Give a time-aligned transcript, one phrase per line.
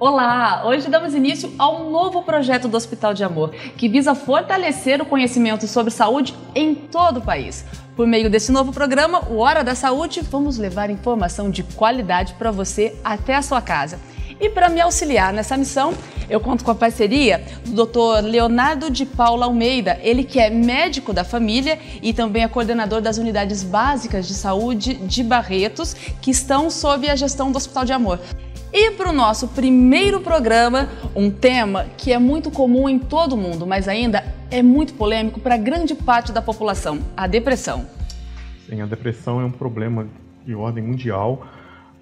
[0.00, 0.62] Olá!
[0.64, 5.04] Hoje damos início a um novo projeto do Hospital de Amor, que visa fortalecer o
[5.04, 7.66] conhecimento sobre saúde em todo o país.
[7.94, 12.50] Por meio desse novo programa, o Hora da Saúde, vamos levar informação de qualidade para
[12.50, 14.00] você até a sua casa.
[14.40, 15.92] E para me auxiliar nessa missão,
[16.30, 18.24] eu conto com a parceria do Dr.
[18.24, 23.18] Leonardo de Paula Almeida, ele que é médico da família e também é coordenador das
[23.18, 28.18] unidades básicas de saúde de Barretos, que estão sob a gestão do Hospital de Amor.
[28.72, 33.66] E para o nosso primeiro programa, um tema que é muito comum em todo mundo,
[33.66, 37.86] mas ainda é muito polêmico para grande parte da população: a depressão.
[38.68, 40.06] Sim, a depressão é um problema
[40.46, 41.44] de ordem mundial.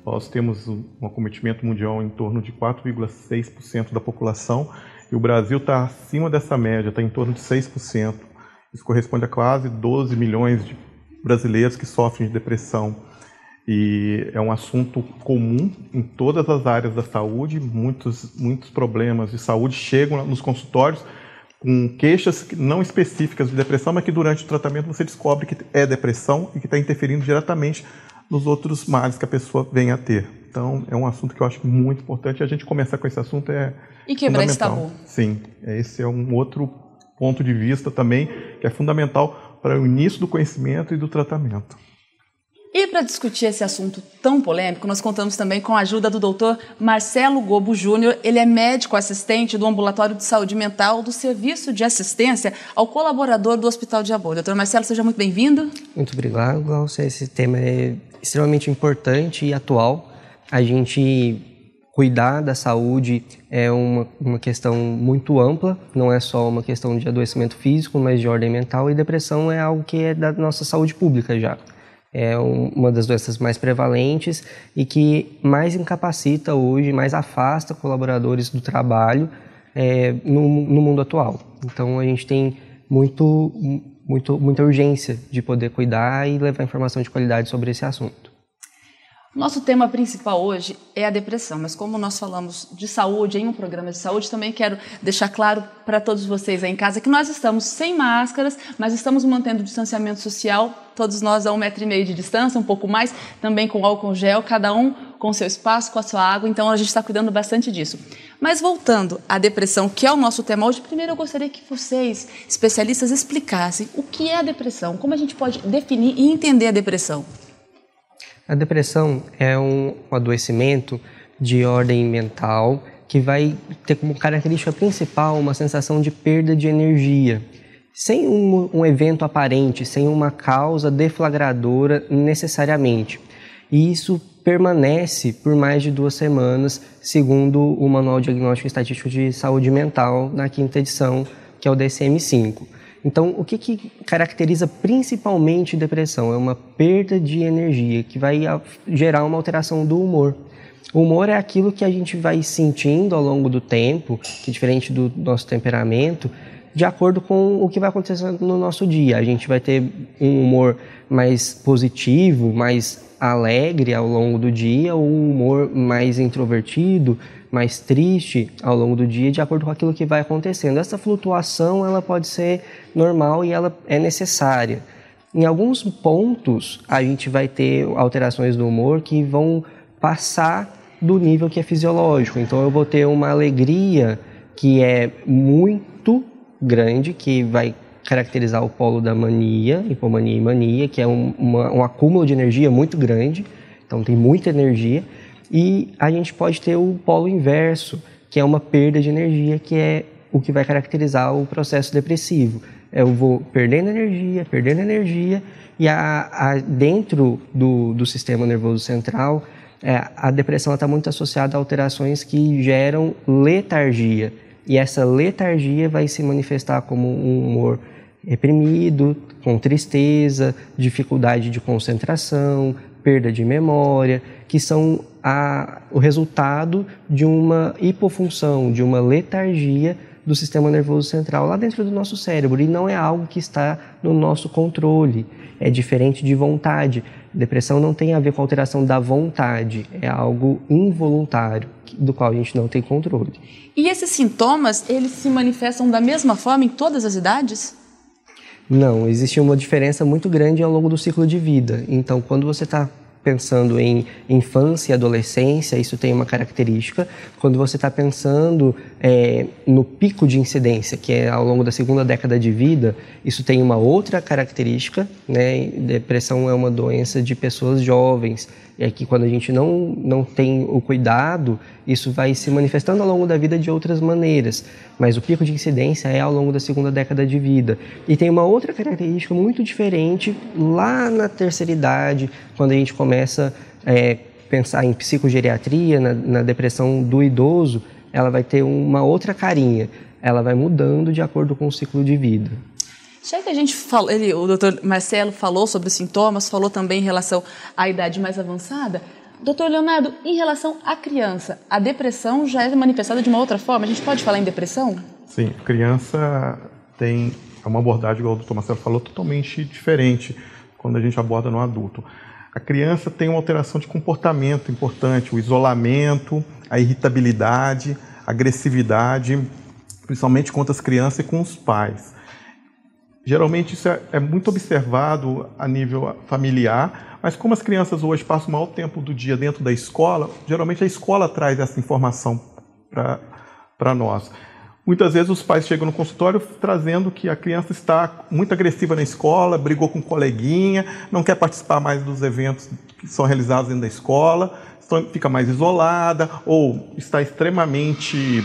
[0.04, 4.70] Nós temos um acometimento mundial em torno de 4,6% da população
[5.10, 8.14] e o Brasil está acima dessa média, está em torno de 6%.
[8.74, 10.77] Isso corresponde a quase 12 milhões de
[11.24, 13.08] brasileiros que sofrem de depressão
[13.70, 17.61] e é um assunto comum em todas as áreas da saúde.
[17.61, 21.05] Muitos, muitos problemas de saúde chegam nos consultórios
[21.60, 25.86] com queixas não específicas de depressão, mas que durante o tratamento você descobre que é
[25.86, 27.84] depressão e que está interferindo diretamente
[28.30, 30.27] nos outros males que a pessoa vem a ter.
[30.48, 32.42] Então, é um assunto que eu acho muito importante.
[32.42, 33.75] A gente começar com esse assunto é
[34.06, 34.91] E quebrar esse tabu.
[35.05, 36.72] Sim, esse é um outro
[37.19, 38.30] ponto de vista também
[38.62, 41.77] que é fundamental para o início do conhecimento e do tratamento.
[42.72, 46.58] E para discutir esse assunto tão polêmico, nós contamos também com a ajuda do doutor
[46.78, 48.19] Marcelo Gobo Júnior.
[48.22, 53.56] Ele é médico assistente do Ambulatório de Saúde Mental do Serviço de Assistência ao Colaborador
[53.56, 54.34] do Hospital de Amor.
[54.34, 55.70] Doutor Marcelo, seja muito bem-vindo.
[55.97, 57.05] Muito obrigado, Glaucia.
[57.05, 60.12] Esse tema é extremamente importante e atual.
[60.50, 61.41] A gente
[61.94, 67.08] cuidar da saúde é uma, uma questão muito ampla, não é só uma questão de
[67.08, 70.94] adoecimento físico, mas de ordem mental, e depressão é algo que é da nossa saúde
[70.94, 71.58] pública já
[72.12, 78.60] é uma das doenças mais prevalentes e que mais incapacita hoje, mais afasta colaboradores do
[78.60, 79.28] trabalho
[79.75, 81.41] é, no, no, mundo atual.
[81.65, 82.56] Então a gente tem
[82.88, 83.53] muito,
[84.06, 88.28] muito, muita urgência de poder cuidar e levar informação de qualidade sobre esse assunto.
[89.34, 93.53] Nosso tema principal hoje é a depressão, mas como nós falamos de saúde em um
[93.53, 97.28] programa de saúde, também quero deixar claro para todos vocês aí em casa que nós
[97.28, 101.87] estamos sem máscaras, mas estamos mantendo o distanciamento social, todos nós a um metro e
[101.87, 105.93] meio de distância, um pouco mais, também com álcool gel, cada um com seu espaço,
[105.93, 107.99] com a sua água, então a gente está cuidando bastante disso.
[108.41, 112.28] Mas voltando à depressão, que é o nosso tema hoje, primeiro eu gostaria que vocês,
[112.49, 116.72] especialistas, explicassem o que é a depressão, como a gente pode definir e entender a
[116.72, 117.27] depressão.
[118.48, 120.98] A depressão é um adoecimento
[121.38, 123.54] de ordem mental que vai
[123.86, 127.42] ter como característica principal uma sensação de perda de energia,
[127.92, 133.20] sem um, um evento aparente, sem uma causa deflagradora necessariamente.
[133.70, 139.70] E isso permanece por mais de duas semanas, segundo o Manual Diagnóstico Estatístico de Saúde
[139.70, 141.26] Mental, na quinta edição,
[141.60, 142.78] que é o DSM-5.
[143.04, 146.32] Então, o que, que caracteriza principalmente depressão?
[146.32, 148.42] É uma perda de energia que vai
[148.86, 150.34] gerar uma alteração do humor.
[150.92, 154.53] O humor é aquilo que a gente vai sentindo ao longo do tempo, que é
[154.53, 156.31] diferente do nosso temperamento,
[156.75, 159.19] de acordo com o que vai acontecendo no nosso dia.
[159.19, 159.82] A gente vai ter
[160.20, 160.76] um humor
[161.08, 167.19] mais positivo, mais alegre ao longo do dia, ou um humor mais introvertido,
[167.50, 170.78] mais triste ao longo do dia, de acordo com aquilo que vai acontecendo.
[170.78, 172.62] Essa flutuação ela pode ser
[172.94, 174.82] normal e ela é necessária.
[175.34, 179.64] Em alguns pontos, a gente vai ter alterações do humor que vão
[180.00, 182.38] passar do nível que é fisiológico.
[182.38, 184.19] Então, eu vou ter uma alegria
[184.56, 186.25] que é muito
[186.60, 191.72] grande, que vai caracterizar o polo da mania, hipomania e mania, que é um, uma,
[191.72, 193.44] um acúmulo de energia muito grande.
[193.87, 195.04] Então, tem muita energia
[195.50, 199.75] e a gente pode ter o polo inverso, que é uma perda de energia, que
[199.75, 202.62] é o que vai caracterizar o processo depressivo.
[202.92, 205.43] Eu vou perdendo energia, perdendo energia,
[205.78, 209.44] e a, a dentro do, do sistema nervoso central,
[209.82, 214.32] é, a depressão está muito associada a alterações que geram letargia.
[214.67, 217.78] E essa letargia vai se manifestar como um humor
[218.26, 227.25] reprimido, com tristeza, dificuldade de concentração, perda de memória, que são a, o resultado de
[227.25, 229.97] uma hipofunção, de uma letargia
[230.29, 233.79] do sistema nervoso central lá dentro do nosso cérebro e não é algo que está
[234.03, 235.26] no nosso controle.
[235.59, 237.03] É diferente de vontade.
[237.32, 242.35] Depressão não tem a ver com alteração da vontade, é algo involuntário do qual a
[242.35, 243.32] gente não tem controle.
[243.75, 247.75] E esses sintomas, eles se manifestam da mesma forma em todas as idades?
[248.69, 251.85] Não, existe uma diferença muito grande ao longo do ciclo de vida.
[251.88, 252.88] Então, quando você está
[253.23, 257.06] pensando em infância e adolescência, isso tem uma característica.
[257.41, 262.05] Quando você está pensando é, no pico de incidência, que é ao longo da segunda
[262.05, 265.09] década de vida, isso tem uma outra característica.
[265.26, 265.67] Né?
[265.67, 270.64] Depressão é uma doença de pessoas jovens, é que quando a gente não, não tem
[270.64, 274.64] o cuidado, isso vai se manifestando ao longo da vida de outras maneiras.
[274.96, 277.76] Mas o pico de incidência é ao longo da segunda década de vida.
[278.06, 283.52] E tem uma outra característica muito diferente lá na terceira idade, quando a gente começa
[283.84, 287.82] a é, pensar em psicogeriatria, na, na depressão do idoso,
[288.12, 289.88] ela vai ter uma outra carinha.
[290.22, 292.50] Ela vai mudando de acordo com o ciclo de vida.
[293.23, 297.00] Já que a gente falou, ele, o doutor Marcelo falou sobre os sintomas, falou também
[297.00, 297.43] em relação
[297.76, 299.03] à idade mais avançada.
[299.43, 303.85] Doutor Leonardo, em relação à criança, a depressão já é manifestada de uma outra forma?
[303.85, 304.97] A gente pode falar em depressão?
[305.26, 306.59] Sim, criança
[306.97, 307.32] tem
[307.65, 310.37] uma abordagem, igual o doutor Marcelo falou, totalmente diferente
[310.76, 312.03] quando a gente aborda no adulto.
[312.55, 319.41] A criança tem uma alteração de comportamento importante, o isolamento, a irritabilidade, a agressividade,
[320.06, 322.14] principalmente contra as crianças e com os pais.
[323.28, 328.48] Geralmente isso é, é, muito observado a nível familiar, mas como as crianças hoje passam
[328.48, 332.40] o maior tempo do dia dentro da escola, geralmente a escola traz essa informação
[332.90, 334.30] para nós.
[334.86, 339.02] Muitas vezes os pais chegam no consultório trazendo que a criança está muito agressiva na
[339.02, 343.82] escola, brigou com um coleguinha, não quer participar mais dos eventos que são realizados dentro
[343.82, 344.58] da escola,
[345.12, 348.42] fica mais isolada ou está extremamente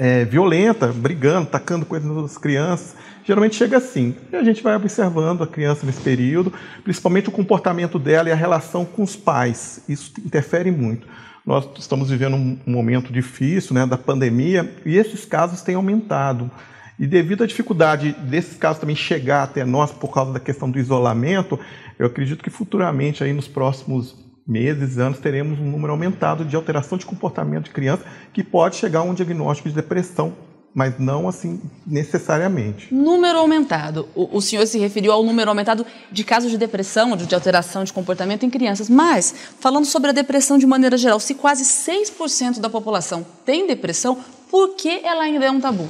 [0.00, 2.96] é, violenta, brigando, tacando coisas nas crianças.
[3.22, 4.16] Geralmente chega assim.
[4.32, 6.50] E a gente vai observando a criança nesse período,
[6.82, 9.84] principalmente o comportamento dela e a relação com os pais.
[9.86, 11.06] Isso interfere muito.
[11.44, 16.50] Nós estamos vivendo um momento difícil né, da pandemia e esses casos têm aumentado.
[16.98, 20.78] E devido à dificuldade desses casos também chegar até nós por causa da questão do
[20.78, 21.60] isolamento,
[21.98, 24.16] eu acredito que futuramente, aí nos próximos
[24.50, 29.00] meses, anos, teremos um número aumentado de alteração de comportamento de criança que pode chegar
[29.00, 30.32] a um diagnóstico de depressão,
[30.74, 32.92] mas não assim necessariamente.
[32.92, 34.08] Número aumentado.
[34.14, 37.84] O, o, senhor se referiu ao número aumentado de casos de depressão, de, de alteração
[37.84, 38.90] de comportamento em crianças.
[38.90, 44.18] Mas, falando sobre a depressão de maneira geral, se quase 6% da população tem depressão,
[44.50, 45.88] por que ela ainda é um tabu?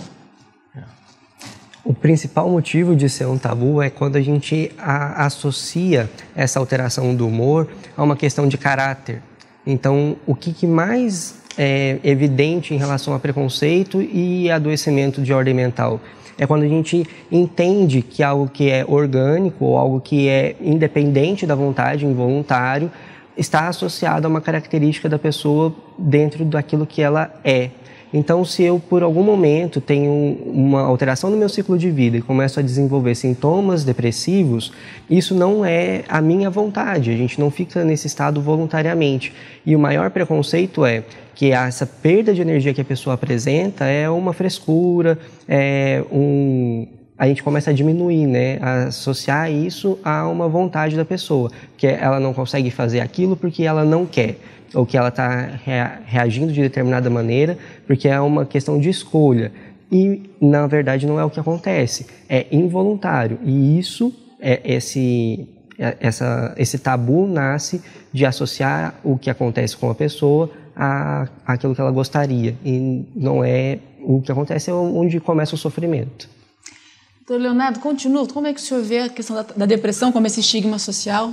[1.90, 7.16] O principal motivo de ser um tabu é quando a gente a, associa essa alteração
[7.16, 7.66] do humor
[7.96, 9.20] a uma questão de caráter.
[9.66, 15.52] Então, o que, que mais é evidente em relação a preconceito e adoecimento de ordem
[15.52, 16.00] mental?
[16.38, 21.44] É quando a gente entende que algo que é orgânico ou algo que é independente
[21.44, 22.88] da vontade, involuntário,
[23.36, 27.70] está associado a uma característica da pessoa dentro daquilo que ela é.
[28.12, 32.22] Então, se eu por algum momento tenho uma alteração no meu ciclo de vida e
[32.22, 34.72] começo a desenvolver sintomas depressivos,
[35.08, 39.32] isso não é a minha vontade, a gente não fica nesse estado voluntariamente.
[39.64, 41.04] E o maior preconceito é
[41.34, 45.16] que essa perda de energia que a pessoa apresenta é uma frescura,
[45.48, 48.58] é um, a gente começa a diminuir, né?
[48.60, 53.62] A associar isso a uma vontade da pessoa, que ela não consegue fazer aquilo porque
[53.62, 54.38] ela não quer
[54.74, 55.58] ou que ela está
[56.06, 59.52] reagindo de determinada maneira, porque é uma questão de escolha.
[59.90, 63.38] E, na verdade, não é o que acontece, é involuntário.
[63.42, 65.48] E isso, é esse,
[65.78, 71.74] é, essa, esse tabu nasce de associar o que acontece com a pessoa a aquilo
[71.74, 72.56] que ela gostaria.
[72.64, 76.28] E não é o que acontece, é onde começa o sofrimento.
[77.26, 78.26] Doutor Leonardo, continua.
[78.26, 81.32] Como é que o senhor vê a questão da, da depressão como esse estigma social?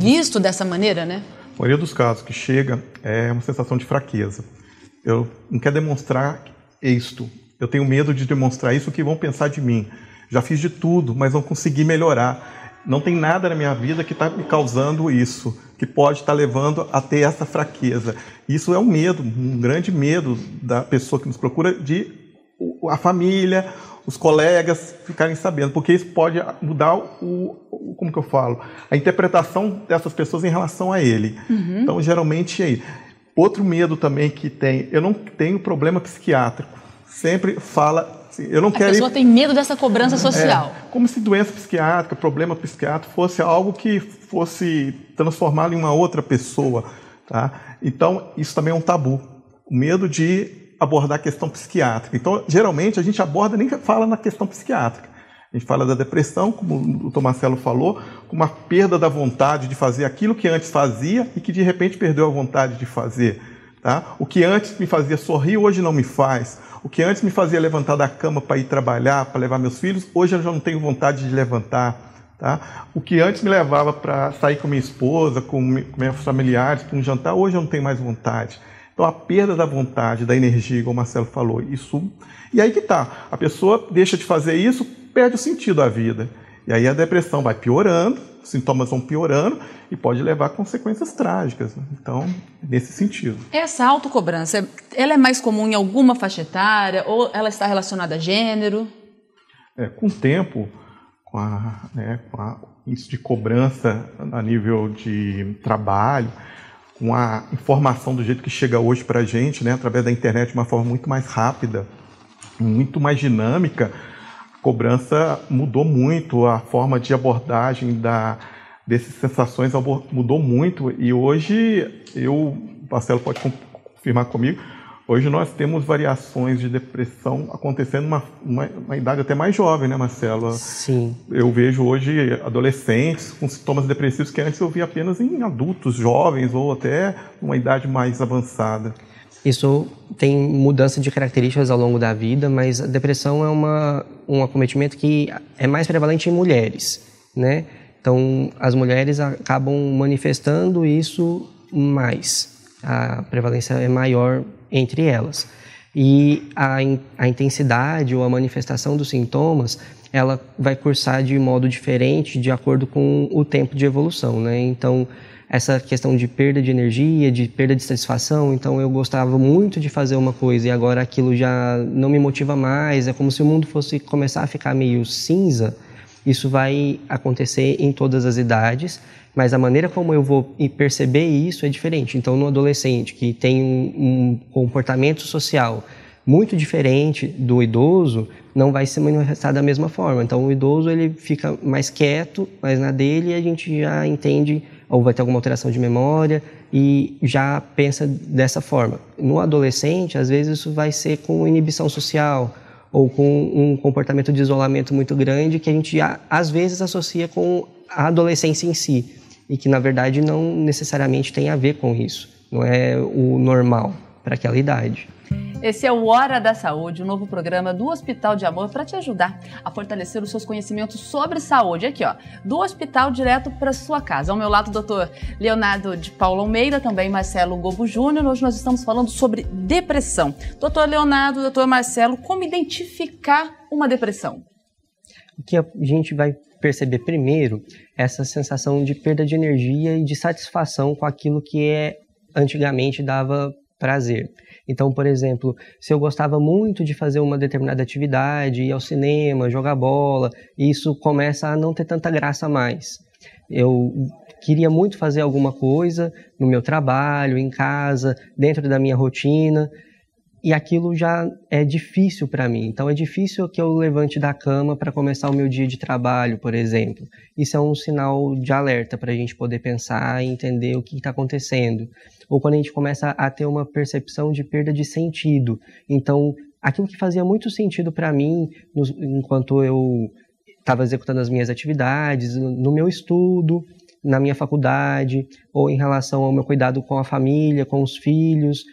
[0.00, 1.22] Visto dessa maneira, né?
[1.58, 4.44] A maioria dos casos que chega é uma sensação de fraqueza.
[5.04, 6.44] Eu não quero demonstrar
[6.80, 7.28] isto.
[7.58, 9.88] Eu tenho medo de demonstrar isso, o que vão pensar de mim.
[10.30, 12.80] Já fiz de tudo, mas não consegui melhorar.
[12.86, 16.32] Não tem nada na minha vida que está me causando isso, que pode estar tá
[16.32, 18.14] levando a ter essa fraqueza.
[18.48, 22.28] Isso é um medo, um grande medo da pessoa que nos procura de
[22.88, 23.66] a família,
[24.06, 28.96] os colegas ficarem sabendo, porque isso pode mudar o, o, como que eu falo, a
[28.96, 31.38] interpretação dessas pessoas em relação a ele.
[31.48, 31.80] Uhum.
[31.82, 32.82] Então, geralmente, aí.
[33.36, 36.76] Outro medo também que tem, eu não tenho problema psiquiátrico.
[37.06, 38.86] Sempre fala, assim, eu não a quero.
[38.86, 39.12] A pessoa ir...
[39.12, 40.74] tem medo dessa cobrança é, social.
[40.76, 46.20] É, como se doença psiquiátrica, problema psiquiátrico fosse algo que fosse transformado em uma outra
[46.22, 46.84] pessoa,
[47.28, 47.76] tá?
[47.80, 49.20] Então, isso também é um tabu.
[49.66, 52.16] O medo de abordar a questão psiquiátrica.
[52.16, 55.08] Então, geralmente, a gente aborda nem fala na questão psiquiátrica.
[55.52, 59.74] A gente fala da depressão, como o Tomarcelo falou, com uma perda da vontade de
[59.74, 63.40] fazer aquilo que antes fazia e que de repente perdeu a vontade de fazer.
[63.82, 64.14] Tá?
[64.18, 66.58] O que antes me fazia sorrir, hoje não me faz.
[66.82, 70.06] O que antes me fazia levantar da cama para ir trabalhar, para levar meus filhos,
[70.14, 71.98] hoje eu já não tenho vontade de levantar.
[72.38, 72.86] Tá?
[72.94, 75.60] O que antes me levava para sair com minha esposa, com
[75.96, 78.60] meus familiares, para um jantar, hoje eu não tenho mais vontade.
[78.98, 82.02] Então a perda da vontade, da energia, como o Marcelo falou, isso.
[82.52, 83.28] E aí que tá.
[83.30, 86.28] A pessoa deixa de fazer isso, perde o sentido da vida.
[86.66, 91.12] E aí a depressão vai piorando, os sintomas vão piorando e pode levar a consequências
[91.12, 91.76] trágicas.
[91.92, 92.28] Então,
[92.60, 93.38] nesse sentido.
[93.52, 98.18] Essa autocobrança, ela é mais comum em alguma faixa etária ou ela está relacionada a
[98.18, 98.88] gênero?
[99.76, 100.68] É, com o tempo,
[101.24, 106.32] com, a, né, com a, isso de cobrança a nível de trabalho,
[106.98, 110.48] com a informação do jeito que chega hoje para a gente, né, através da internet,
[110.48, 111.86] de uma forma muito mais rápida,
[112.58, 113.92] muito mais dinâmica,
[114.54, 118.36] a cobrança mudou muito, a forma de abordagem da,
[118.86, 119.72] dessas sensações
[120.10, 120.92] mudou muito.
[120.98, 122.56] E hoje eu,
[122.90, 124.60] Marcelo pode confirmar comigo,
[125.10, 129.96] Hoje nós temos variações de depressão acontecendo numa uma, uma, idade até mais jovem, né,
[129.96, 130.52] Marcelo?
[130.52, 131.16] Sim.
[131.30, 136.52] Eu vejo hoje adolescentes com sintomas depressivos que antes eu via apenas em adultos jovens
[136.52, 138.92] ou até uma idade mais avançada.
[139.42, 139.86] Isso
[140.18, 144.94] tem mudança de características ao longo da vida, mas a depressão é uma, um acometimento
[144.94, 147.00] que é mais prevalente em mulheres,
[147.34, 147.64] né?
[147.98, 152.57] Então, as mulheres acabam manifestando isso mais.
[152.82, 155.46] A prevalência é maior entre elas.
[155.94, 156.76] E a,
[157.16, 159.78] a intensidade ou a manifestação dos sintomas,
[160.12, 164.58] ela vai cursar de modo diferente de acordo com o tempo de evolução, né?
[164.60, 165.06] Então,
[165.48, 169.88] essa questão de perda de energia, de perda de satisfação, então eu gostava muito de
[169.88, 173.46] fazer uma coisa e agora aquilo já não me motiva mais, é como se o
[173.46, 175.74] mundo fosse começar a ficar meio cinza.
[176.26, 179.00] Isso vai acontecer em todas as idades
[179.34, 182.18] mas a maneira como eu vou perceber isso é diferente.
[182.18, 185.84] Então, no adolescente que tem um, um comportamento social
[186.26, 190.22] muito diferente do idoso, não vai se manifestar da mesma forma.
[190.22, 194.62] Então, o idoso ele fica mais quieto, mais na dele, e a gente já entende
[194.88, 196.42] ou vai ter alguma alteração de memória
[196.72, 199.00] e já pensa dessa forma.
[199.18, 202.54] No adolescente, às vezes isso vai ser com inibição social
[202.90, 207.66] ou com um comportamento de isolamento muito grande que a gente às vezes associa com
[207.88, 209.16] a adolescência em si
[209.48, 213.94] e que na verdade não necessariamente tem a ver com isso, não é o normal
[214.22, 215.08] para aquela idade.
[215.60, 218.84] Esse é o Hora da Saúde, o um novo programa do Hospital de Amor para
[218.84, 221.84] te ajudar a fortalecer os seus conhecimentos sobre saúde.
[221.84, 222.14] Aqui, ó,
[222.44, 224.30] do hospital direto para sua casa.
[224.30, 228.24] Ao meu lado, o doutor Leonardo de Paulo Almeida, também Marcelo Gobo Júnior.
[228.26, 230.32] Hoje nós estamos falando sobre depressão.
[230.60, 234.44] Doutor Leonardo, doutor Marcelo, como identificar uma depressão?
[235.36, 237.62] O que a gente vai perceber primeiro
[237.96, 241.96] essa sensação de perda de energia e de satisfação com aquilo que é
[242.34, 244.30] antigamente dava prazer.
[244.66, 249.48] Então, por exemplo, se eu gostava muito de fazer uma determinada atividade, ir ao cinema,
[249.48, 252.98] jogar bola, isso começa a não ter tanta graça mais.
[253.48, 253.92] Eu
[254.42, 259.70] queria muito fazer alguma coisa no meu trabalho, em casa, dentro da minha rotina,
[260.42, 262.66] e aquilo já é difícil para mim.
[262.66, 266.38] Então é difícil que eu levante da cama para começar o meu dia de trabalho,
[266.38, 267.06] por exemplo.
[267.36, 270.96] Isso é um sinal de alerta para a gente poder pensar e entender o que
[270.96, 271.88] está acontecendo.
[272.28, 275.60] Ou quando a gente começa a ter uma percepção de perda de sentido.
[275.88, 280.10] Então aquilo que fazia muito sentido para mim enquanto eu
[280.58, 283.64] estava executando as minhas atividades, no meu estudo,
[284.04, 288.64] na minha faculdade, ou em relação ao meu cuidado com a família, com os filhos,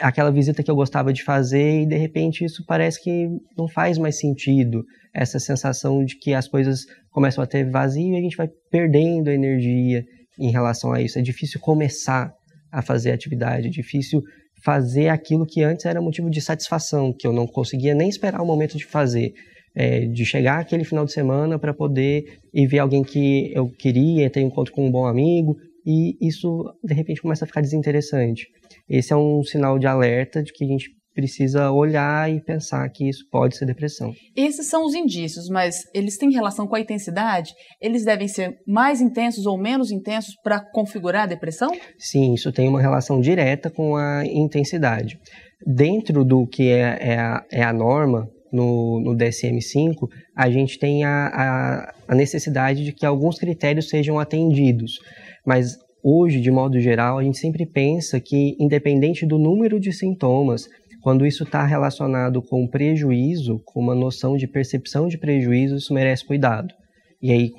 [0.00, 3.98] aquela visita que eu gostava de fazer e de repente isso parece que não faz
[3.98, 4.84] mais sentido.
[5.14, 9.30] Essa sensação de que as coisas começam a ter vazio e a gente vai perdendo
[9.30, 10.04] energia
[10.38, 11.18] em relação a isso.
[11.18, 12.32] É difícil começar
[12.70, 14.20] a fazer atividade, é difícil
[14.64, 18.46] fazer aquilo que antes era motivo de satisfação, que eu não conseguia nem esperar o
[18.46, 19.32] momento de fazer.
[19.76, 24.30] É, de chegar aquele final de semana para poder ir ver alguém que eu queria,
[24.30, 28.46] ter um encontro com um bom amigo, e isso de repente começa a ficar desinteressante.
[28.88, 33.08] Esse é um sinal de alerta de que a gente precisa olhar e pensar que
[33.08, 34.12] isso pode ser depressão.
[34.36, 37.54] Esses são os indícios, mas eles têm relação com a intensidade?
[37.80, 41.70] Eles devem ser mais intensos ou menos intensos para configurar a depressão?
[41.96, 45.18] Sim, isso tem uma relação direta com a intensidade.
[45.64, 51.04] Dentro do que é, é, a, é a, norma no, no DSM-5, a gente tem
[51.04, 54.98] a, a, a necessidade de que alguns critérios sejam atendidos.
[55.44, 60.68] Mas hoje, de modo geral, a gente sempre pensa que, independente do número de sintomas,
[61.02, 66.24] quando isso está relacionado com prejuízo, com uma noção de percepção de prejuízo, isso merece
[66.24, 66.72] cuidado.
[67.20, 67.50] E aí,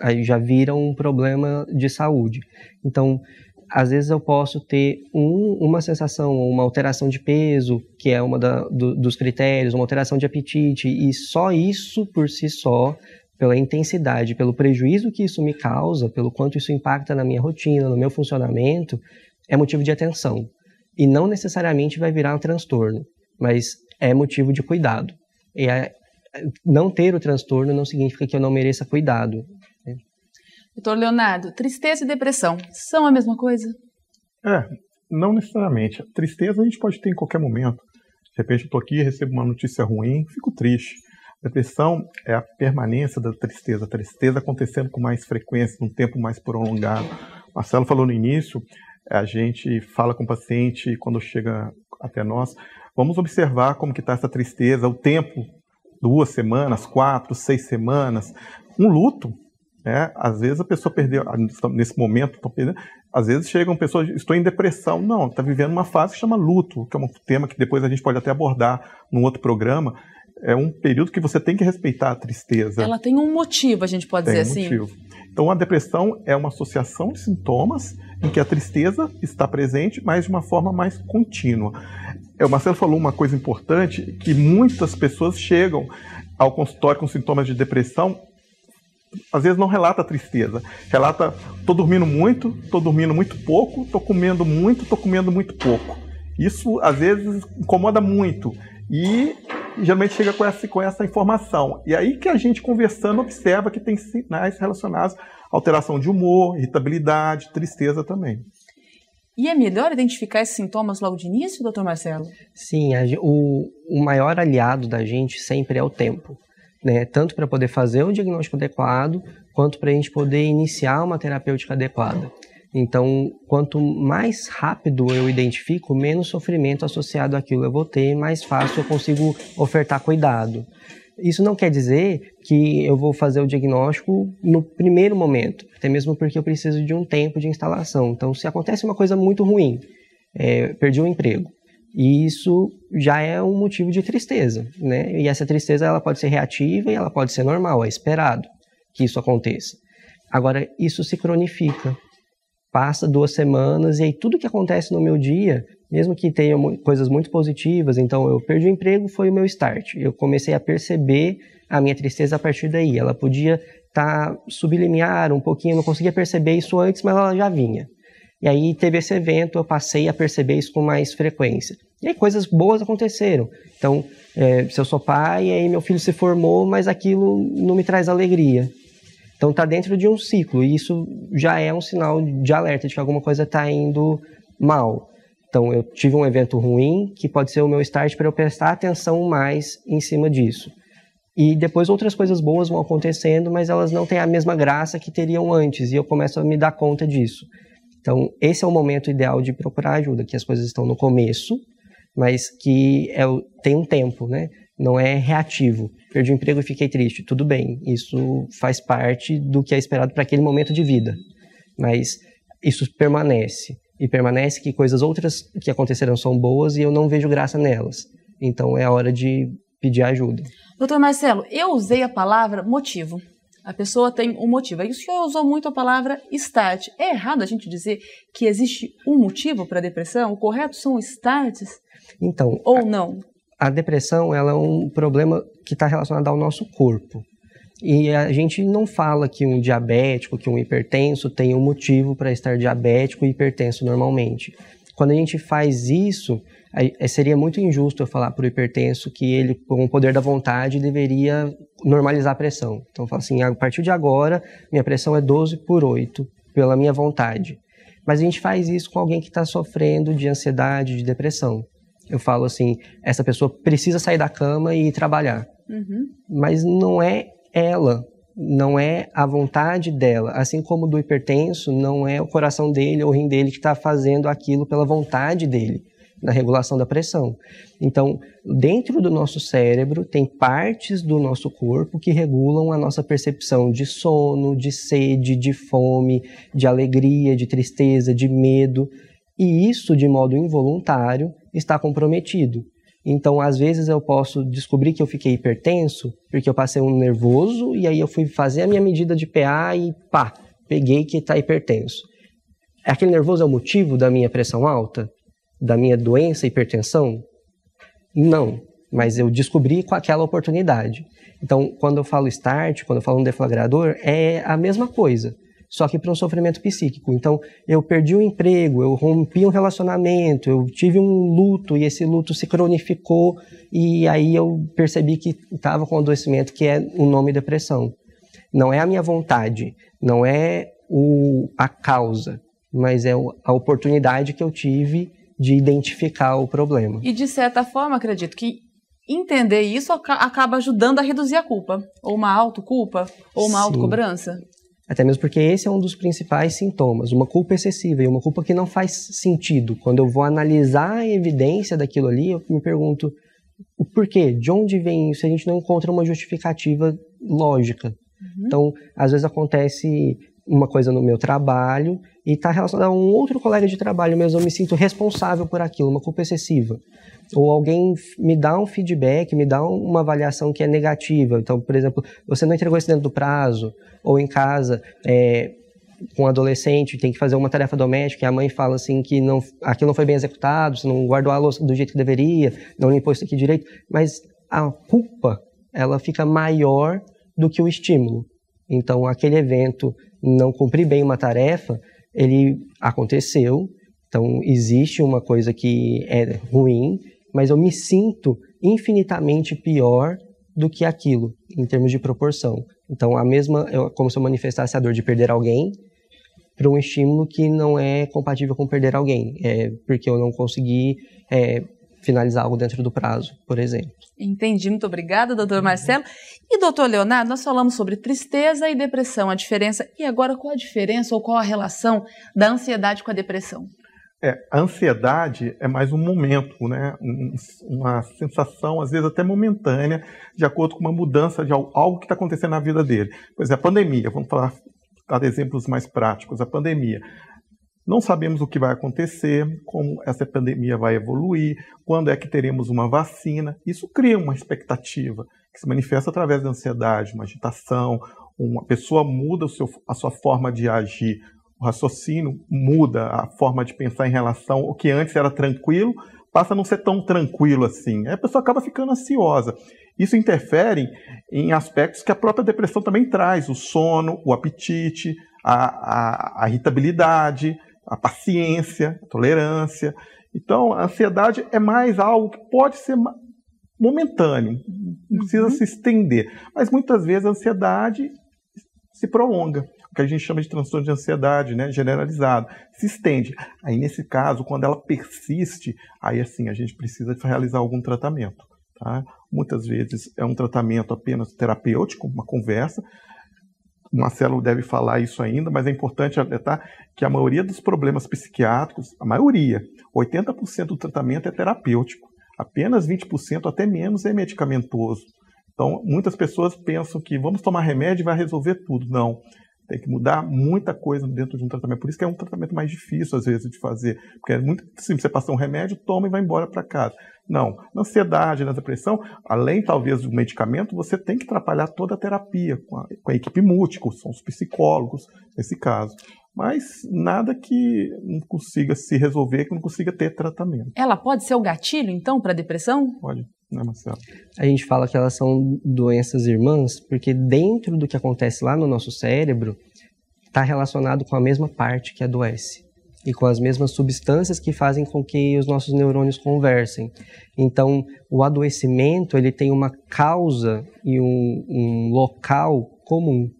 [0.00, 2.40] aí já vira um problema de saúde.
[2.84, 3.20] Então,
[3.70, 8.62] às vezes eu posso ter um, uma sensação, uma alteração de peso, que é da,
[8.68, 12.96] do, dos critérios, uma alteração de apetite, e só isso por si só
[13.38, 17.88] pela intensidade, pelo prejuízo que isso me causa, pelo quanto isso impacta na minha rotina,
[17.88, 18.98] no meu funcionamento,
[19.48, 20.44] é motivo de atenção.
[20.96, 23.04] E não necessariamente vai virar um transtorno,
[23.40, 25.14] mas é motivo de cuidado.
[25.54, 25.92] E é,
[26.66, 29.36] não ter o transtorno não significa que eu não mereça cuidado.
[29.86, 29.94] Né?
[30.74, 33.68] Doutor Leonardo, tristeza e depressão são a mesma coisa?
[34.44, 34.64] É,
[35.08, 36.02] não necessariamente.
[36.12, 37.78] Tristeza a gente pode ter em qualquer momento.
[38.36, 40.94] De repente eu estou aqui, recebo uma notícia ruim, fico triste.
[41.42, 46.40] Depressão é a permanência da tristeza, a tristeza acontecendo com mais frequência, num tempo mais
[46.40, 47.06] prolongado.
[47.54, 48.60] Marcelo falou no início,
[49.08, 52.54] a gente fala com o paciente quando chega até nós,
[52.96, 55.44] vamos observar como que está essa tristeza, o tempo,
[56.02, 58.32] duas semanas, quatro, seis semanas,
[58.78, 59.32] um luto,
[59.84, 60.12] né?
[60.16, 61.24] Às vezes a pessoa perdeu,
[61.70, 62.40] nesse momento,
[63.12, 66.86] às vezes chegam pessoas, estou em depressão, não, está vivendo uma fase que chama luto,
[66.86, 69.94] que é um tema que depois a gente pode até abordar num outro programa,
[70.42, 72.82] é um período que você tem que respeitar a tristeza.
[72.82, 74.76] Ela tem um motivo, a gente pode tem dizer um assim.
[74.76, 75.08] Motivo.
[75.32, 80.24] Então a depressão é uma associação de sintomas em que a tristeza está presente, mas
[80.24, 81.72] de uma forma mais contínua.
[82.38, 85.88] É, o Marcelo falou uma coisa importante, que muitas pessoas chegam
[86.36, 88.20] ao consultório com sintomas de depressão,
[89.32, 94.44] às vezes não relata tristeza, relata estou dormindo muito, estou dormindo muito pouco, estou comendo
[94.44, 95.96] muito, estou comendo muito pouco.
[96.38, 98.54] Isso às vezes incomoda muito
[98.90, 99.34] e
[99.82, 101.82] geralmente chega com essa, com essa informação.
[101.86, 106.56] E aí que a gente conversando observa que tem sinais relacionados à alteração de humor,
[106.56, 108.44] irritabilidade, tristeza também.
[109.36, 112.26] E é melhor identificar esses sintomas logo de início, doutor Marcelo?
[112.52, 116.36] Sim, a, o, o maior aliado da gente sempre é o tempo.
[116.82, 117.04] Né?
[117.04, 119.22] Tanto para poder fazer um diagnóstico adequado,
[119.54, 122.30] quanto para a gente poder iniciar uma terapêutica adequada.
[122.74, 128.80] Então, quanto mais rápido eu identifico, menos sofrimento associado àquilo eu vou ter, mais fácil
[128.80, 130.66] eu consigo ofertar cuidado.
[131.18, 136.14] Isso não quer dizer que eu vou fazer o diagnóstico no primeiro momento, até mesmo
[136.14, 138.10] porque eu preciso de um tempo de instalação.
[138.10, 139.80] Então, se acontece uma coisa muito ruim,
[140.36, 141.50] é, perdi o emprego,
[141.94, 145.20] e isso já é um motivo de tristeza, né?
[145.20, 148.46] E essa tristeza ela pode ser reativa e ela pode ser normal, é esperado
[148.94, 149.76] que isso aconteça.
[150.30, 151.96] Agora, isso se cronifica
[152.72, 157.08] passa duas semanas e aí tudo que acontece no meu dia, mesmo que tenha coisas
[157.08, 159.94] muito positivas, então eu perdi o emprego, foi o meu start.
[159.94, 162.98] Eu comecei a perceber a minha tristeza a partir daí.
[162.98, 167.34] Ela podia estar tá sublimiar um pouquinho, eu não conseguia perceber isso antes, mas ela
[167.34, 167.86] já vinha.
[168.40, 171.76] E aí teve esse evento, eu passei a perceber isso com mais frequência.
[172.00, 173.48] E aí coisas boas aconteceram.
[173.76, 174.04] Então,
[174.36, 178.08] é, se eu sou pai, aí meu filho se formou, mas aquilo não me traz
[178.08, 178.70] alegria.
[179.38, 182.94] Então está dentro de um ciclo e isso já é um sinal de alerta de
[182.94, 184.20] que alguma coisa está indo
[184.60, 185.08] mal.
[185.48, 188.72] Então eu tive um evento ruim que pode ser o meu start para eu prestar
[188.72, 190.70] atenção mais em cima disso.
[191.36, 195.12] E depois outras coisas boas vão acontecendo, mas elas não têm a mesma graça que
[195.12, 197.46] teriam antes e eu começo a me dar conta disso.
[198.00, 201.54] Então esse é o momento ideal de procurar ajuda, que as coisas estão no começo,
[202.16, 203.22] mas que é,
[203.62, 204.48] tem um tempo, né?
[204.78, 207.22] Não é reativo perdi o emprego e fiquei triste.
[207.22, 211.14] Tudo bem, isso faz parte do que é esperado para aquele momento de vida.
[211.78, 212.18] Mas
[212.62, 213.76] isso permanece.
[214.00, 218.04] E permanece que coisas outras que aconteceram são boas e eu não vejo graça nelas.
[218.40, 219.48] Então é a hora de
[219.80, 220.42] pedir ajuda.
[220.78, 223.20] Doutor Marcelo, eu usei a palavra motivo.
[223.64, 224.82] A pessoa tem um motivo.
[224.82, 226.88] Aí o senhor usou muito a palavra start.
[226.98, 227.98] É errado a gente dizer
[228.32, 230.32] que existe um motivo para a depressão?
[230.32, 231.68] O correto são starts?
[232.20, 232.60] Então.
[232.64, 233.20] Ou não?
[233.58, 237.24] A depressão ela é um problema que está relacionado ao nosso corpo.
[237.82, 242.32] E a gente não fala que um diabético, que um hipertenso tem um motivo para
[242.32, 244.52] estar diabético e hipertenso normalmente.
[244.96, 246.40] Quando a gente faz isso,
[246.74, 250.20] é, seria muito injusto eu falar para o hipertenso que ele, com o poder da
[250.20, 252.82] vontade, deveria normalizar a pressão.
[252.90, 254.42] Então, eu falo assim: a partir de agora,
[254.72, 257.58] minha pressão é 12 por 8, pela minha vontade.
[258.04, 261.64] Mas a gente faz isso com alguém que está sofrendo de ansiedade, de depressão
[262.10, 265.46] eu falo assim, essa pessoa precisa sair da cama e trabalhar.
[265.68, 266.08] Uhum.
[266.28, 268.04] Mas não é ela,
[268.36, 270.30] não é a vontade dela.
[270.30, 273.74] Assim como do hipertenso, não é o coração dele ou o rim dele que está
[273.74, 275.82] fazendo aquilo pela vontade dele,
[276.22, 277.36] na regulação da pressão.
[277.80, 283.70] Então, dentro do nosso cérebro, tem partes do nosso corpo que regulam a nossa percepção
[283.70, 286.22] de sono, de sede, de fome,
[286.54, 288.88] de alegria, de tristeza, de medo.
[289.38, 292.62] E isso, de modo involuntário, está comprometido.
[293.04, 297.74] Então, às vezes eu posso descobrir que eu fiquei hipertenso porque eu passei um nervoso
[297.74, 300.32] e aí eu fui fazer a minha medida de PA e pá,
[300.68, 302.02] peguei que está hipertenso.
[302.84, 305.08] Aquele nervoso é o motivo da minha pressão alta?
[305.60, 307.22] Da minha doença, hipertensão?
[308.14, 308.60] Não.
[308.90, 311.04] mas eu descobri com aquela oportunidade.
[311.42, 315.34] Então, quando eu falo start, quando eu falo um deflagrador, é a mesma coisa,
[315.68, 317.12] só que para um sofrimento psíquico.
[317.12, 321.84] Então, eu perdi o um emprego, eu rompi um relacionamento, eu tive um luto e
[321.84, 323.36] esse luto se cronificou
[323.70, 327.92] e aí eu percebi que estava com um adoecimento que é o nome depressão.
[328.52, 332.40] Não é a minha vontade, não é o, a causa,
[332.72, 337.00] mas é a oportunidade que eu tive de identificar o problema.
[337.02, 338.60] E de certa forma, acredito que
[339.08, 343.64] entender isso acaba ajudando a reduzir a culpa, ou uma autoculpa, ou uma Sim.
[343.64, 344.38] autocobrança.
[344.88, 348.42] Até mesmo porque esse é um dos principais sintomas, uma culpa excessiva e uma culpa
[348.42, 349.76] que não faz sentido.
[349.76, 353.12] Quando eu vou analisar a evidência daquilo ali, eu me pergunto
[353.76, 355.26] o porquê, de onde vem isso?
[355.26, 357.88] A gente não encontra uma justificativa lógica.
[357.88, 358.46] Uhum.
[358.46, 363.38] Então, às vezes acontece uma coisa no meu trabalho e está relacionado a um outro
[363.38, 366.80] colega de trabalho, mas eu me sinto responsável por aquilo, uma culpa excessiva
[367.34, 371.38] ou alguém me dá um feedback, me dá uma avaliação que é negativa.
[371.38, 375.52] Então, por exemplo, você não entregou isso dentro do prazo, ou em casa, é,
[376.16, 379.20] com um adolescente, tem que fazer uma tarefa doméstica e a mãe fala assim que
[379.20, 382.52] não, aquilo não foi bem executado, você não guardou a louça do jeito que deveria,
[382.78, 385.40] não limpou isso aqui direito, mas a culpa,
[385.74, 387.00] ela fica maior
[387.36, 388.24] do que o estímulo.
[388.70, 391.78] Então, aquele evento, não cumprir bem uma tarefa,
[392.14, 393.68] ele aconteceu,
[394.08, 396.98] então existe uma coisa que é ruim,
[397.34, 400.16] mas eu me sinto infinitamente pior
[400.56, 402.64] do que aquilo, em termos de proporção.
[402.90, 405.72] Então, a mesma, é como se eu manifestasse a dor de perder alguém
[406.56, 410.96] para um estímulo que não é compatível com perder alguém, é porque eu não consegui
[411.30, 411.62] é,
[412.02, 413.92] finalizar algo dentro do prazo, por exemplo.
[414.18, 416.02] Entendi, muito obrigada, doutor Marcelo.
[416.50, 419.88] E doutor Leonardo, nós falamos sobre tristeza e depressão, a diferença.
[419.96, 423.68] E agora, qual a diferença ou qual a relação da ansiedade com a depressão?
[424.20, 426.96] É, a ansiedade é mais um momento, né?
[427.62, 430.02] uma sensação, às vezes até momentânea,
[430.36, 433.10] de acordo com uma mudança de algo que está acontecendo na vida dele.
[433.36, 434.52] Por exemplo, a pandemia, vamos falar,
[435.08, 436.40] dar exemplos mais práticos.
[436.40, 437.00] A pandemia.
[437.86, 442.68] Não sabemos o que vai acontecer, como essa pandemia vai evoluir, quando é que teremos
[442.68, 443.56] uma vacina.
[443.64, 447.98] Isso cria uma expectativa que se manifesta através da ansiedade, uma agitação,
[448.38, 451.18] uma pessoa muda seu, a sua forma de agir
[451.60, 455.92] o raciocínio muda, a forma de pensar em relação ao que antes era tranquilo,
[456.32, 458.06] passa a não ser tão tranquilo assim.
[458.06, 459.54] Aí a pessoa acaba ficando ansiosa.
[459.98, 460.86] Isso interfere
[461.32, 466.48] em aspectos que a própria depressão também traz: o sono, o apetite, a, a, a
[466.48, 469.92] irritabilidade, a paciência, a tolerância.
[470.34, 472.96] Então, a ansiedade é mais algo que pode ser
[473.80, 474.58] momentâneo,
[475.10, 475.50] não precisa uhum.
[475.50, 476.26] se estender.
[476.54, 478.10] Mas muitas vezes a ansiedade
[478.92, 479.64] se prolonga
[479.94, 483.34] que a gente chama de transtorno de ansiedade, né, generalizado, se estende.
[483.64, 488.44] Aí nesse caso, quando ela persiste, aí assim a gente precisa realizar algum tratamento,
[488.78, 489.02] tá?
[489.30, 492.82] Muitas vezes é um tratamento apenas terapêutico, uma conversa.
[493.92, 496.62] Marcelo deve falar isso ainda, mas é importante alertar
[496.94, 499.62] que a maioria dos problemas psiquiátricos, a maioria,
[499.94, 505.04] 80% do tratamento é terapêutico, apenas 20% até menos é medicamentoso.
[505.52, 508.86] Então, muitas pessoas pensam que vamos tomar remédio e vai resolver tudo.
[508.88, 509.20] Não.
[509.68, 511.80] Tem que mudar muita coisa dentro de um tratamento.
[511.80, 513.98] Por isso que é um tratamento mais difícil, às vezes, de fazer.
[514.14, 515.02] Porque é muito simples.
[515.02, 516.94] Você passa um remédio, toma e vai embora para casa.
[517.28, 517.56] Não.
[517.74, 522.56] Na ansiedade, na depressão, além talvez do medicamento, você tem que atrapalhar toda a terapia
[522.66, 525.94] com a, com a equipe múltipla, são os psicólogos, nesse caso.
[526.34, 530.70] Mas nada que não consiga se resolver, que não consiga ter tratamento.
[530.76, 532.98] Ela pode ser o gatilho, então, para a depressão?
[533.00, 533.26] Pode.
[534.38, 538.66] A gente fala que elas são doenças irmãs porque dentro do que acontece lá no
[538.66, 539.56] nosso cérebro
[540.26, 542.66] está relacionado com a mesma parte que adoece
[543.06, 546.92] e com as mesmas substâncias que fazem com que os nossos neurônios conversem.
[547.38, 553.30] Então, o adoecimento ele tem uma causa e um, um local comum.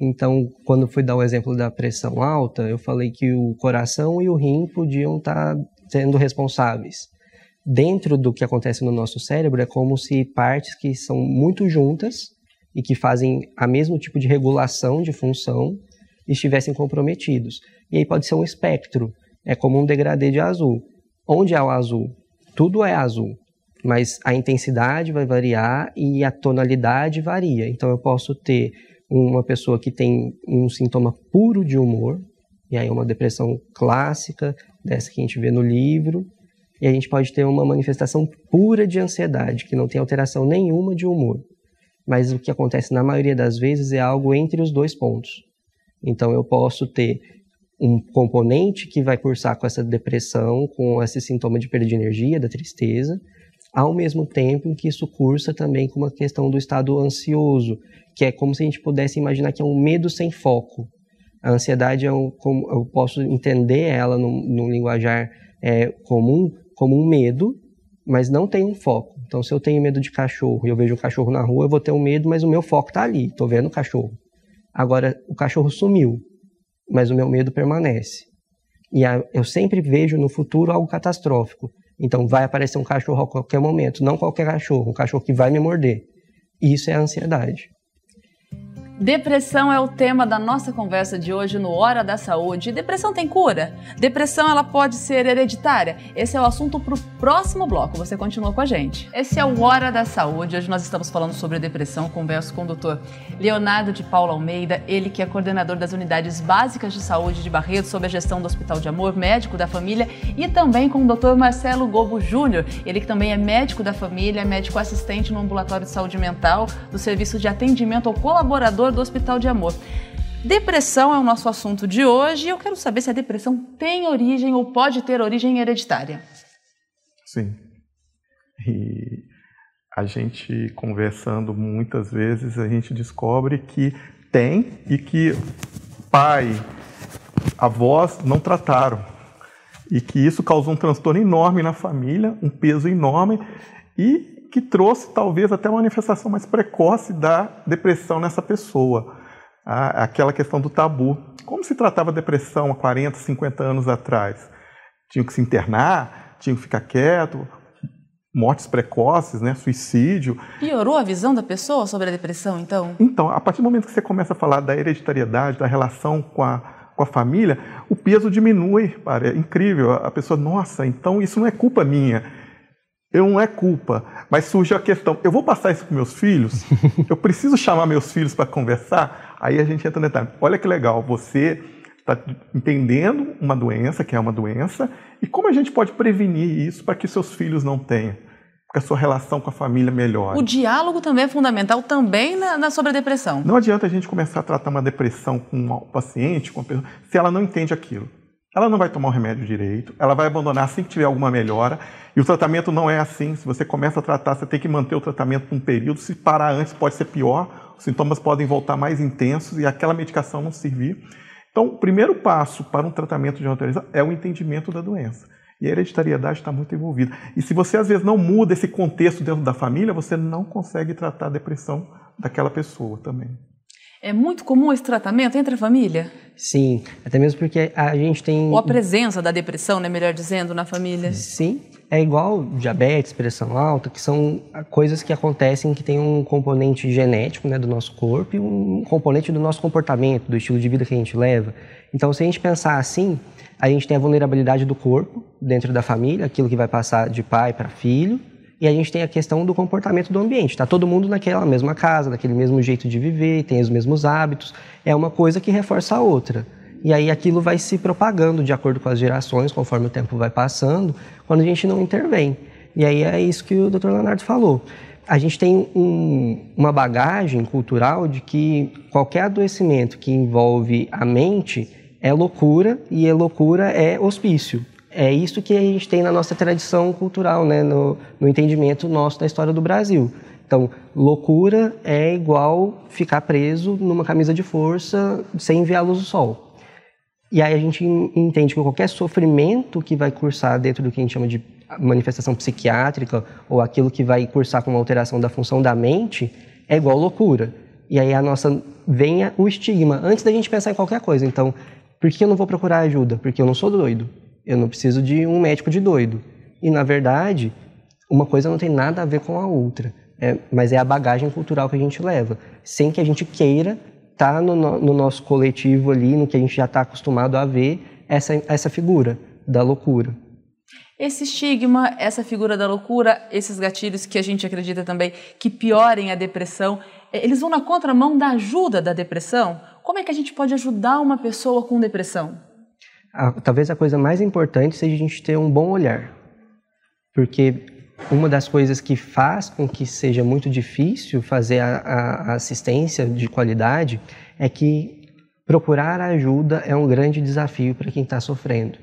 [0.00, 4.28] Então, quando fui dar o exemplo da pressão alta, eu falei que o coração e
[4.30, 7.10] o rim podiam estar tá sendo responsáveis
[7.64, 12.30] dentro do que acontece no nosso cérebro é como se partes que são muito juntas
[12.74, 15.76] e que fazem a mesmo tipo de regulação de função
[16.26, 17.60] estivessem comprometidos.
[17.90, 19.12] E aí pode ser um espectro,
[19.44, 20.80] é como um degradê de azul.
[21.26, 22.08] Onde é o azul?
[22.54, 23.36] Tudo é azul,
[23.84, 27.68] mas a intensidade vai variar e a tonalidade varia.
[27.68, 28.70] Então eu posso ter
[29.10, 32.20] uma pessoa que tem um sintoma puro de humor,
[32.70, 36.24] e aí uma depressão clássica, dessa que a gente vê no livro,
[36.80, 40.94] e a gente pode ter uma manifestação pura de ansiedade, que não tem alteração nenhuma
[40.94, 41.44] de humor.
[42.06, 45.44] Mas o que acontece na maioria das vezes é algo entre os dois pontos.
[46.02, 47.20] Então eu posso ter
[47.78, 52.40] um componente que vai cursar com essa depressão, com esse sintoma de perda de energia,
[52.40, 53.20] da tristeza,
[53.72, 57.78] ao mesmo tempo que isso cursa também com uma questão do estado ansioso,
[58.16, 60.88] que é como se a gente pudesse imaginar que é um medo sem foco.
[61.42, 62.32] A ansiedade é um,
[62.70, 65.30] eu posso entender ela num, num linguajar
[65.62, 67.54] é, comum como um medo,
[68.06, 69.14] mas não tem um foco.
[69.26, 71.68] Então, se eu tenho medo de cachorro e eu vejo um cachorro na rua, eu
[71.68, 74.12] vou ter um medo, mas o meu foco está ali, estou vendo o cachorro.
[74.72, 76.18] Agora, o cachorro sumiu,
[76.90, 78.24] mas o meu medo permanece.
[78.90, 81.70] E a, eu sempre vejo no futuro algo catastrófico.
[82.00, 85.50] Então, vai aparecer um cachorro a qualquer momento, não qualquer cachorro, um cachorro que vai
[85.50, 86.00] me morder.
[86.62, 87.68] Isso é a ansiedade.
[89.00, 92.70] Depressão é o tema da nossa conversa de hoje no Hora da Saúde.
[92.70, 93.74] Depressão tem cura?
[93.96, 95.96] Depressão ela pode ser hereditária?
[96.14, 97.96] Esse é o assunto para o próximo bloco.
[97.96, 99.08] Você continua com a gente.
[99.14, 100.54] Esse é o Hora da Saúde.
[100.54, 102.10] Hoje nós estamos falando sobre depressão.
[102.10, 103.00] Converso com o doutor
[103.40, 107.86] Leonardo de Paula Almeida, ele que é coordenador das unidades básicas de saúde de Barreto,
[107.86, 111.34] sob a gestão do Hospital de Amor, médico da família, e também com o doutor
[111.38, 115.90] Marcelo Gobo Júnior, ele que também é médico da família, médico assistente no ambulatório de
[115.90, 119.74] saúde mental do Serviço de Atendimento ao Colaborador do Hospital de Amor.
[120.44, 124.06] Depressão é o nosso assunto de hoje e eu quero saber se a depressão tem
[124.06, 126.22] origem ou pode ter origem hereditária.
[127.26, 127.54] Sim.
[128.66, 129.24] E
[129.94, 133.94] a gente conversando muitas vezes, a gente descobre que
[134.32, 135.32] tem e que
[136.10, 136.48] pai,
[137.58, 139.04] avós não trataram.
[139.90, 143.38] E que isso causou um transtorno enorme na família, um peso enorme
[143.98, 149.16] e que trouxe talvez até uma manifestação mais precoce da depressão nessa pessoa.
[149.64, 151.16] Aquela questão do tabu.
[151.44, 154.50] Como se tratava a depressão há 40, 50 anos atrás?
[155.10, 157.46] Tinha que se internar, tinha que ficar quieto,
[158.34, 160.36] mortes precoces, né, suicídio.
[160.58, 162.96] Piorou a visão da pessoa sobre a depressão, então?
[162.98, 166.42] Então, a partir do momento que você começa a falar da hereditariedade, da relação com
[166.42, 166.58] a,
[166.96, 167.58] com a família,
[167.88, 168.96] o peso diminui.
[169.22, 169.92] É incrível.
[169.92, 172.40] A pessoa, nossa, então isso não é culpa minha
[173.12, 176.64] eu não é culpa, mas surge a questão: eu vou passar isso para meus filhos?
[177.08, 179.36] Eu preciso chamar meus filhos para conversar?
[179.40, 181.62] Aí a gente entra no detalhe: olha que legal, você
[181.98, 182.16] está
[182.54, 184.88] entendendo uma doença, que é uma doença,
[185.20, 188.16] e como a gente pode prevenir isso para que seus filhos não tenham?
[188.72, 190.38] que a sua relação com a família melhore.
[190.38, 193.42] O diálogo também é fundamental, também na, na sobre a depressão.
[193.44, 196.84] Não adianta a gente começar a tratar uma depressão com um paciente, com uma pessoa,
[197.10, 198.08] se ela não entende aquilo.
[198.54, 201.78] Ela não vai tomar o remédio direito, ela vai abandonar assim que tiver alguma melhora.
[202.16, 203.36] E o tratamento não é assim.
[203.36, 206.00] Se você começa a tratar, você tem que manter o tratamento por um período.
[206.00, 207.74] Se parar antes, pode ser pior.
[207.78, 211.00] Os sintomas podem voltar mais intensos e aquela medicação não servir.
[211.52, 215.28] Então, o primeiro passo para um tratamento de hereditariedade é o entendimento da doença.
[215.60, 217.16] E a hereditariedade está muito envolvida.
[217.36, 220.92] E se você, às vezes, não muda esse contexto dentro da família, você não consegue
[220.92, 221.86] tratar a depressão
[222.18, 223.30] daquela pessoa também.
[224.02, 226.10] É muito comum esse tratamento entre a família?
[226.34, 228.48] Sim, até mesmo porque a gente tem.
[228.48, 231.12] Ou a presença da depressão, né, melhor dizendo, na família?
[231.12, 231.60] Sim,
[231.90, 237.46] é igual diabetes, pressão alta, que são coisas que acontecem que tem um componente genético
[237.46, 240.94] né, do nosso corpo e um componente do nosso comportamento, do estilo de vida que
[240.94, 241.52] a gente leva.
[241.92, 243.20] Então, se a gente pensar assim,
[243.58, 247.22] a gente tem a vulnerabilidade do corpo dentro da família, aquilo que vai passar de
[247.22, 248.18] pai para filho,
[248.60, 250.50] e a gente tem a questão do comportamento do ambiente.
[250.50, 254.52] Está todo mundo naquela mesma casa, naquele mesmo jeito de viver, tem os mesmos hábitos.
[254.84, 256.46] É uma coisa que reforça a outra.
[256.84, 260.28] E aí aquilo vai se propagando de acordo com as gerações, conforme o tempo vai
[260.28, 260.94] passando,
[261.26, 262.36] quando a gente não intervém.
[262.76, 263.88] E aí é isso que o Dr.
[263.88, 264.62] Leonardo falou.
[265.08, 271.68] A gente tem um, uma bagagem cultural de que qualquer adoecimento que envolve a mente
[272.00, 274.64] é loucura e a loucura é hospício.
[274.90, 277.62] É isso que a gente tem na nossa tradição cultural, né?
[277.62, 280.12] no, no entendimento nosso da história do Brasil.
[280.44, 286.04] Então, loucura é igual ficar preso numa camisa de força sem ver a luz do
[286.04, 286.56] sol.
[287.30, 291.02] E aí a gente entende que qualquer sofrimento que vai cursar dentro do que a
[291.04, 291.40] gente chama de
[291.78, 296.34] manifestação psiquiátrica ou aquilo que vai cursar com uma alteração da função da mente
[296.68, 297.54] é igual loucura.
[297.88, 301.24] E aí a nossa venha o estigma antes da gente pensar em qualquer coisa.
[301.24, 301.54] Então,
[302.00, 303.16] por que eu não vou procurar ajuda?
[303.18, 304.08] Porque eu não sou doido.
[304.44, 306.22] Eu não preciso de um médico de doido.
[306.62, 307.52] E, na verdade,
[308.10, 309.94] uma coisa não tem nada a ver com a outra.
[310.20, 312.38] É, mas é a bagagem cultural que a gente leva.
[312.62, 313.78] Sem que a gente queira
[314.12, 317.46] estar tá no, no, nosso coletivo ali, no que a gente já está acostumado a
[317.46, 320.14] ver, essa, essa figura da loucura.
[320.98, 326.12] Esse estigma, essa figura da loucura, esses gatilhos que a gente acredita também que piorem
[326.12, 326.78] a depressão,
[327.10, 329.58] é, eles vão na contramão da ajuda da depressão?
[329.82, 332.49] Como é que a gente pode ajudar uma pessoa com depressão?
[333.12, 336.12] A, talvez a coisa mais importante seja a gente ter um bom olhar.
[337.14, 337.66] Porque
[338.10, 343.28] uma das coisas que faz com que seja muito difícil fazer a, a, assistência de
[343.28, 344.00] qualidade
[344.38, 345.08] é que
[345.46, 348.78] procurar ajuda é um grande desafio para quem está sofrendo.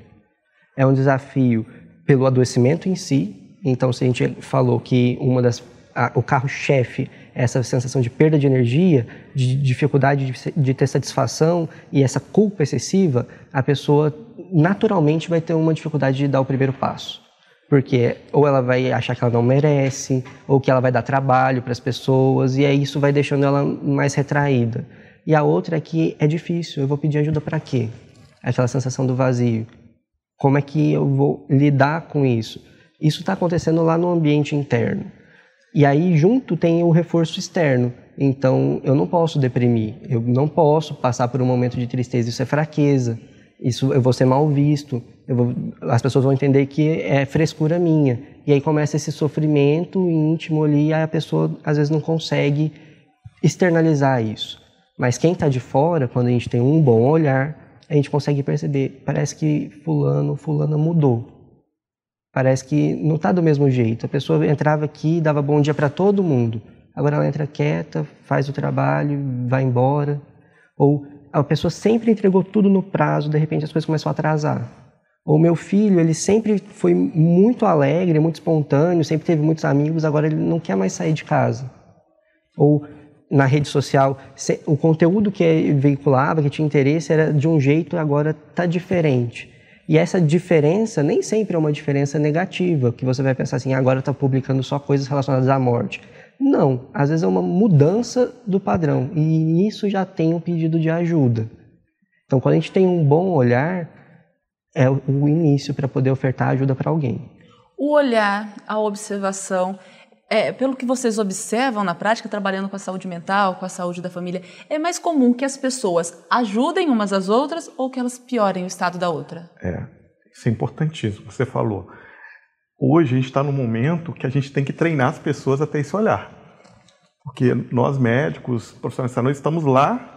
[0.76, 1.66] É um desafio
[2.06, 5.62] pelo adoecimento em si, Então, se a gente falou que uma das
[5.94, 12.02] a, o carro-chefe essa sensação de perda de energia, de dificuldade de, ter satisfação e
[12.02, 14.14] essa culpa excessiva, a pessoa
[14.52, 17.20] naturalmente vai ter uma dificuldade de dar o primeiro passo.
[17.68, 21.60] Porque ou ela vai achar que ela não merece, ou que ela vai dar trabalho
[21.60, 24.86] para as pessoas, e aí isso vai deixando ela mais retraída.
[25.26, 27.90] E a outra é que é difícil, eu vou pedir ajuda para quê?
[28.42, 29.66] Aquela sensação do vazio.
[30.38, 32.64] Como é que eu vou lidar com isso?
[33.00, 35.04] Isso está acontecendo lá no ambiente interno.
[35.74, 37.92] E aí, junto, tem o reforço externo.
[38.18, 42.42] Então, eu não posso deprimir, eu não posso passar por um momento de tristeza, isso
[42.42, 43.16] é fraqueza,
[43.60, 48.18] isso eu vou ser mal visto, vou, as pessoas vão entender que é frescura minha.
[48.44, 52.72] E aí começa esse sofrimento íntimo ali, e a pessoa às vezes não consegue
[53.40, 54.60] externalizar isso.
[54.98, 57.56] Mas quem está de fora, quando a gente tem um bom olhar,
[57.88, 61.37] a gente consegue perceber, parece que fulano, fulana mudou.
[62.38, 64.06] Parece que não está do mesmo jeito.
[64.06, 66.62] A pessoa entrava aqui, dava bom dia para todo mundo.
[66.94, 70.22] Agora ela entra quieta, faz o trabalho, vai embora.
[70.76, 74.70] Ou a pessoa sempre entregou tudo no prazo, de repente as coisas começam a atrasar.
[75.26, 80.28] Ou meu filho, ele sempre foi muito alegre, muito espontâneo, sempre teve muitos amigos, agora
[80.28, 81.68] ele não quer mais sair de casa.
[82.56, 82.86] Ou
[83.28, 84.16] na rede social,
[84.64, 89.57] o conteúdo que veiculava, que tinha interesse, era de um jeito agora está diferente.
[89.88, 94.00] E essa diferença nem sempre é uma diferença negativa, que você vai pensar assim, agora
[94.00, 96.02] está publicando só coisas relacionadas à morte.
[96.38, 100.90] Não, às vezes é uma mudança do padrão e nisso já tem um pedido de
[100.90, 101.50] ajuda.
[102.26, 103.88] Então, quando a gente tem um bom olhar,
[104.76, 107.30] é o início para poder ofertar ajuda para alguém.
[107.78, 109.78] O olhar, a observação,
[110.30, 114.02] é, pelo que vocês observam na prática, trabalhando com a saúde mental, com a saúde
[114.02, 118.18] da família, é mais comum que as pessoas ajudem umas às outras ou que elas
[118.18, 119.50] piorem o estado da outra?
[119.62, 119.86] É,
[120.32, 121.30] isso é importantíssimo.
[121.30, 121.88] Você falou.
[122.78, 125.66] Hoje a gente está num momento que a gente tem que treinar as pessoas a
[125.66, 126.30] ter esse olhar.
[127.24, 130.14] Porque nós médicos, profissionais de saúde, estamos lá.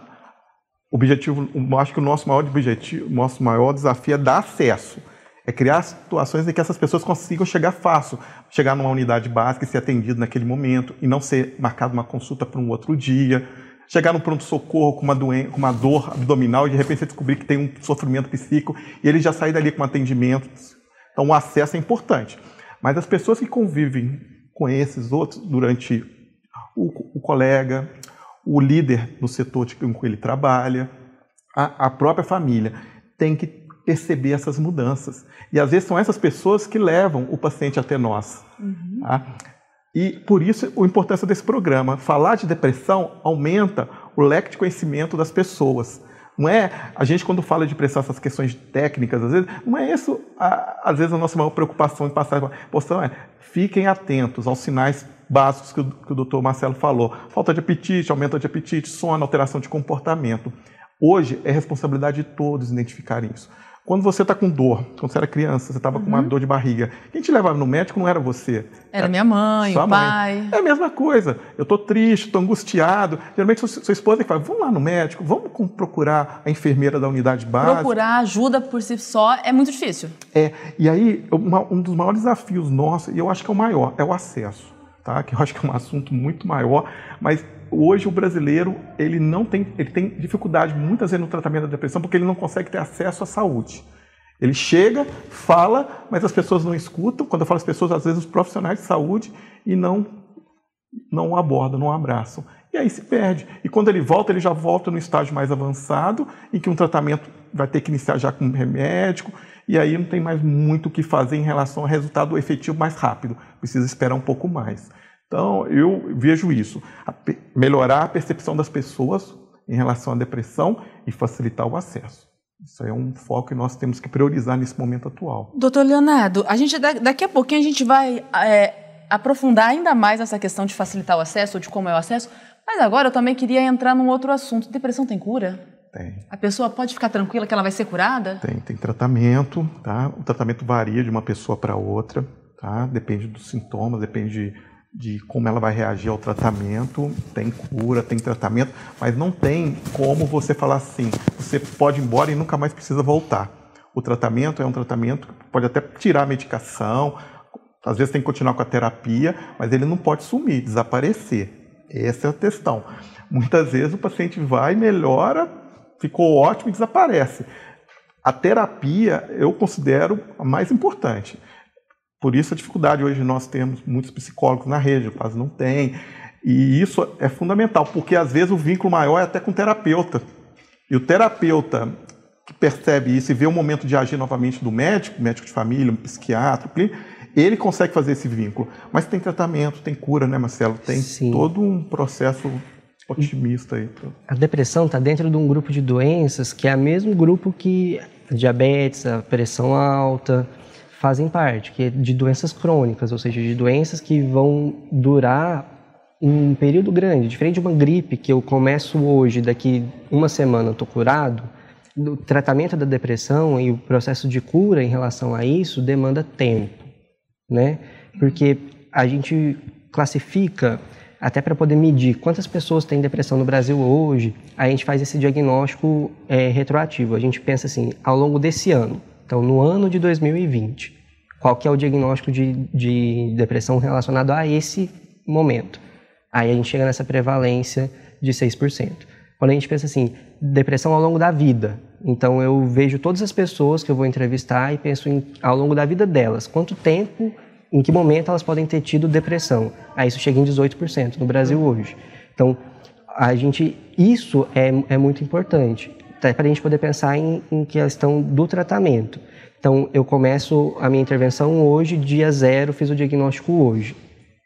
[0.90, 1.48] O objetivo,
[1.78, 5.00] acho que o nosso maior objetivo, nosso maior desafio é dar acesso
[5.46, 9.68] é criar situações em que essas pessoas consigam chegar fácil, chegar numa unidade básica e
[9.68, 13.48] ser atendido naquele momento e não ser marcado uma consulta para um outro dia.
[13.88, 15.18] Chegar no pronto-socorro com uma,
[15.54, 19.20] uma dor abdominal e de repente você descobrir que tem um sofrimento psíquico e ele
[19.20, 20.48] já sair dali com atendimento.
[21.12, 22.38] Então o acesso é importante.
[22.80, 24.20] Mas as pessoas que convivem
[24.54, 26.04] com esses outros durante
[26.76, 27.90] o, o colega,
[28.46, 30.90] o líder do setor com que ele trabalha,
[31.54, 32.72] a, a própria família,
[33.18, 33.46] tem que
[33.84, 35.26] perceber essas mudanças.
[35.52, 38.44] E às vezes são essas pessoas que levam o paciente até nós.
[38.58, 39.00] Uhum.
[39.02, 39.36] Tá?
[39.94, 41.96] E por isso a importância desse programa.
[41.96, 46.00] Falar de depressão aumenta o leque de conhecimento das pessoas.
[46.36, 49.92] Não é a gente quando fala de depressão, essas questões técnicas, às vezes, não é
[49.92, 52.42] isso, a, às vezes, a nossa maior preocupação em passar.
[52.42, 57.14] A é fiquem atentos aos sinais básicos que o, que o doutor Marcelo falou.
[57.28, 60.50] Falta de apetite, aumento de apetite, sono, alteração de comportamento.
[61.00, 63.50] Hoje é responsabilidade de todos identificarem isso.
[63.84, 66.04] Quando você está com dor, quando você era criança, você estava uhum.
[66.04, 66.28] com uma uhum.
[66.28, 68.64] dor de barriga, quem te levava no médico não era você.
[68.92, 70.36] Era minha mãe, o pai.
[70.36, 70.48] Mãe.
[70.52, 71.36] É a mesma coisa.
[71.58, 73.18] Eu estou triste, estou angustiado.
[73.34, 77.08] Geralmente sua, sua esposa que fala, vamos lá no médico, vamos procurar a enfermeira da
[77.08, 77.74] unidade básica.
[77.74, 80.10] Procurar ajuda por si só é muito difícil.
[80.32, 83.56] É, e aí uma, um dos maiores desafios nossos, e eu acho que é o
[83.56, 84.72] maior, é o acesso.
[85.02, 85.20] Tá?
[85.24, 86.88] Que eu acho que é um assunto muito maior,
[87.20, 91.68] mas hoje o brasileiro ele não tem, ele tem dificuldade muitas vezes no tratamento da
[91.68, 93.82] depressão porque ele não consegue ter acesso à saúde.
[94.40, 97.24] Ele chega, fala, mas as pessoas não escutam.
[97.24, 99.32] Quando eu falo as pessoas, às vezes os profissionais de saúde
[99.64, 100.04] e não
[101.10, 102.44] não abordam, não abraçam.
[102.72, 103.46] E aí se perde.
[103.62, 107.30] E quando ele volta, ele já volta no estágio mais avançado, em que um tratamento
[107.52, 109.26] vai ter que iniciar já com um remédio,
[109.68, 112.94] e aí não tem mais muito o que fazer em relação ao resultado efetivo mais
[112.94, 113.36] rápido.
[113.60, 114.90] Precisa esperar um pouco mais.
[115.32, 116.82] Então, eu vejo isso.
[117.06, 117.14] A
[117.56, 119.34] melhorar a percepção das pessoas
[119.66, 122.28] em relação à depressão e facilitar o acesso.
[122.62, 125.50] Isso é um foco que nós temos que priorizar nesse momento atual.
[125.56, 130.38] Doutor Leonardo, a gente daqui a pouquinho a gente vai é, aprofundar ainda mais essa
[130.38, 132.28] questão de facilitar o acesso, ou de como é o acesso.
[132.66, 134.70] Mas agora eu também queria entrar num outro assunto.
[134.70, 135.58] Depressão tem cura?
[135.94, 136.26] Tem.
[136.30, 138.38] A pessoa pode ficar tranquila que ela vai ser curada?
[138.42, 140.12] Tem, tem tratamento, tá?
[140.14, 142.22] O tratamento varia de uma pessoa para outra,
[142.60, 142.86] tá?
[142.86, 144.54] Depende dos sintomas, depende
[144.92, 147.10] de como ela vai reagir ao tratamento.
[147.34, 152.30] Tem cura, tem tratamento, mas não tem como você falar assim: você pode ir embora
[152.30, 153.50] e nunca mais precisa voltar.
[153.94, 157.16] O tratamento é um tratamento que pode até tirar a medicação,
[157.84, 161.84] às vezes tem que continuar com a terapia, mas ele não pode sumir, desaparecer.
[161.90, 162.84] Essa é a questão.
[163.30, 165.50] Muitas vezes o paciente vai, melhora,
[166.00, 167.44] ficou ótimo e desaparece.
[168.24, 171.38] A terapia eu considero a mais importante
[172.22, 175.96] Por isso a dificuldade hoje nós temos muitos psicólogos na rede, quase não tem.
[176.44, 180.22] E isso é fundamental, porque às vezes o vínculo maior é até com o terapeuta.
[180.88, 181.88] E o terapeuta
[182.46, 185.92] que percebe isso e vê o momento de agir novamente do médico, médico de família,
[185.92, 186.70] um psiquiatra,
[187.34, 188.68] ele consegue fazer esse vínculo.
[188.92, 190.78] Mas tem tratamento, tem cura, né, Marcelo?
[190.78, 191.32] Tem Sim.
[191.32, 192.48] todo um processo
[193.08, 193.88] otimista aí.
[194.28, 198.00] A depressão está dentro de um grupo de doenças que é o mesmo grupo que
[198.30, 200.48] diabetes, a pressão alta
[201.02, 205.66] fazem parte, que é de doenças crônicas, ou seja, de doenças que vão durar
[206.22, 210.72] um período grande, diferente de uma gripe que eu começo hoje, daqui uma semana eu
[210.72, 211.42] estou curado,
[211.96, 216.84] o tratamento da depressão e o processo de cura em relação a isso demanda tempo,
[217.50, 217.80] né?
[218.20, 218.56] Porque
[218.92, 219.58] a gente
[219.90, 220.80] classifica
[221.20, 225.18] até para poder medir quantas pessoas têm depressão no Brasil hoje, a gente faz esse
[225.18, 227.16] diagnóstico é, retroativo.
[227.16, 231.02] A gente pensa assim, ao longo desse ano, então no ano de 2020,
[231.40, 234.90] qual que é o diagnóstico de, de depressão relacionado a esse
[235.26, 235.80] momento?
[236.32, 237.90] Aí a gente chega nessa prevalência
[238.22, 238.90] de 6%.
[239.38, 243.32] Quando a gente pensa assim, depressão ao longo da vida, então eu vejo todas as
[243.32, 247.32] pessoas que eu vou entrevistar e penso em, ao longo da vida delas, quanto tempo
[247.72, 249.72] em que momento elas podem ter tido depressão.
[249.96, 251.96] Aí isso chega em 18% no Brasil hoje.
[252.34, 252.56] Então,
[253.16, 255.90] a gente, isso é, é muito importante,
[256.22, 259.18] até para a gente poder pensar em, em questão do tratamento.
[259.58, 263.96] Então, eu começo a minha intervenção hoje, dia zero, fiz o diagnóstico hoje.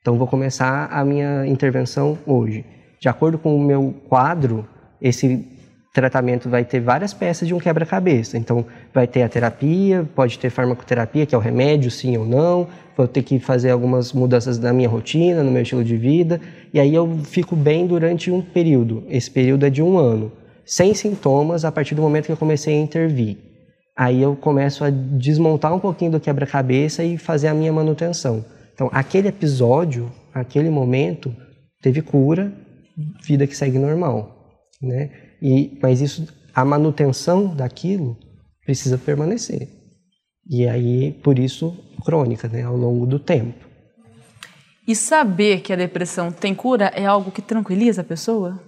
[0.01, 2.65] Então, vou começar a minha intervenção hoje.
[2.99, 4.67] De acordo com o meu quadro,
[5.03, 5.47] esse
[5.93, 8.39] tratamento vai ter várias peças de um quebra-cabeça.
[8.39, 12.69] Então, vai ter a terapia, pode ter farmacoterapia, que é o remédio, sim ou não.
[12.97, 16.41] Vou ter que fazer algumas mudanças na minha rotina, no meu estilo de vida.
[16.73, 19.05] E aí eu fico bem durante um período.
[19.11, 20.33] Esse período é de um ano.
[20.67, 23.39] Sem sintomas a partir do momento que eu comecei a intervir.
[23.97, 28.45] Aí eu começo a desmontar um pouquinho do quebra-cabeça e fazer a minha manutenção.
[28.75, 31.35] Então, aquele episódio, aquele momento,
[31.81, 32.53] teve cura,
[33.25, 35.11] vida que segue normal, né?
[35.41, 38.19] E, mas isso, a manutenção daquilo
[38.65, 39.69] precisa permanecer.
[40.49, 43.65] E aí, por isso, crônica, né, ao longo do tempo.
[44.87, 48.61] E saber que a depressão tem cura é algo que tranquiliza a pessoa?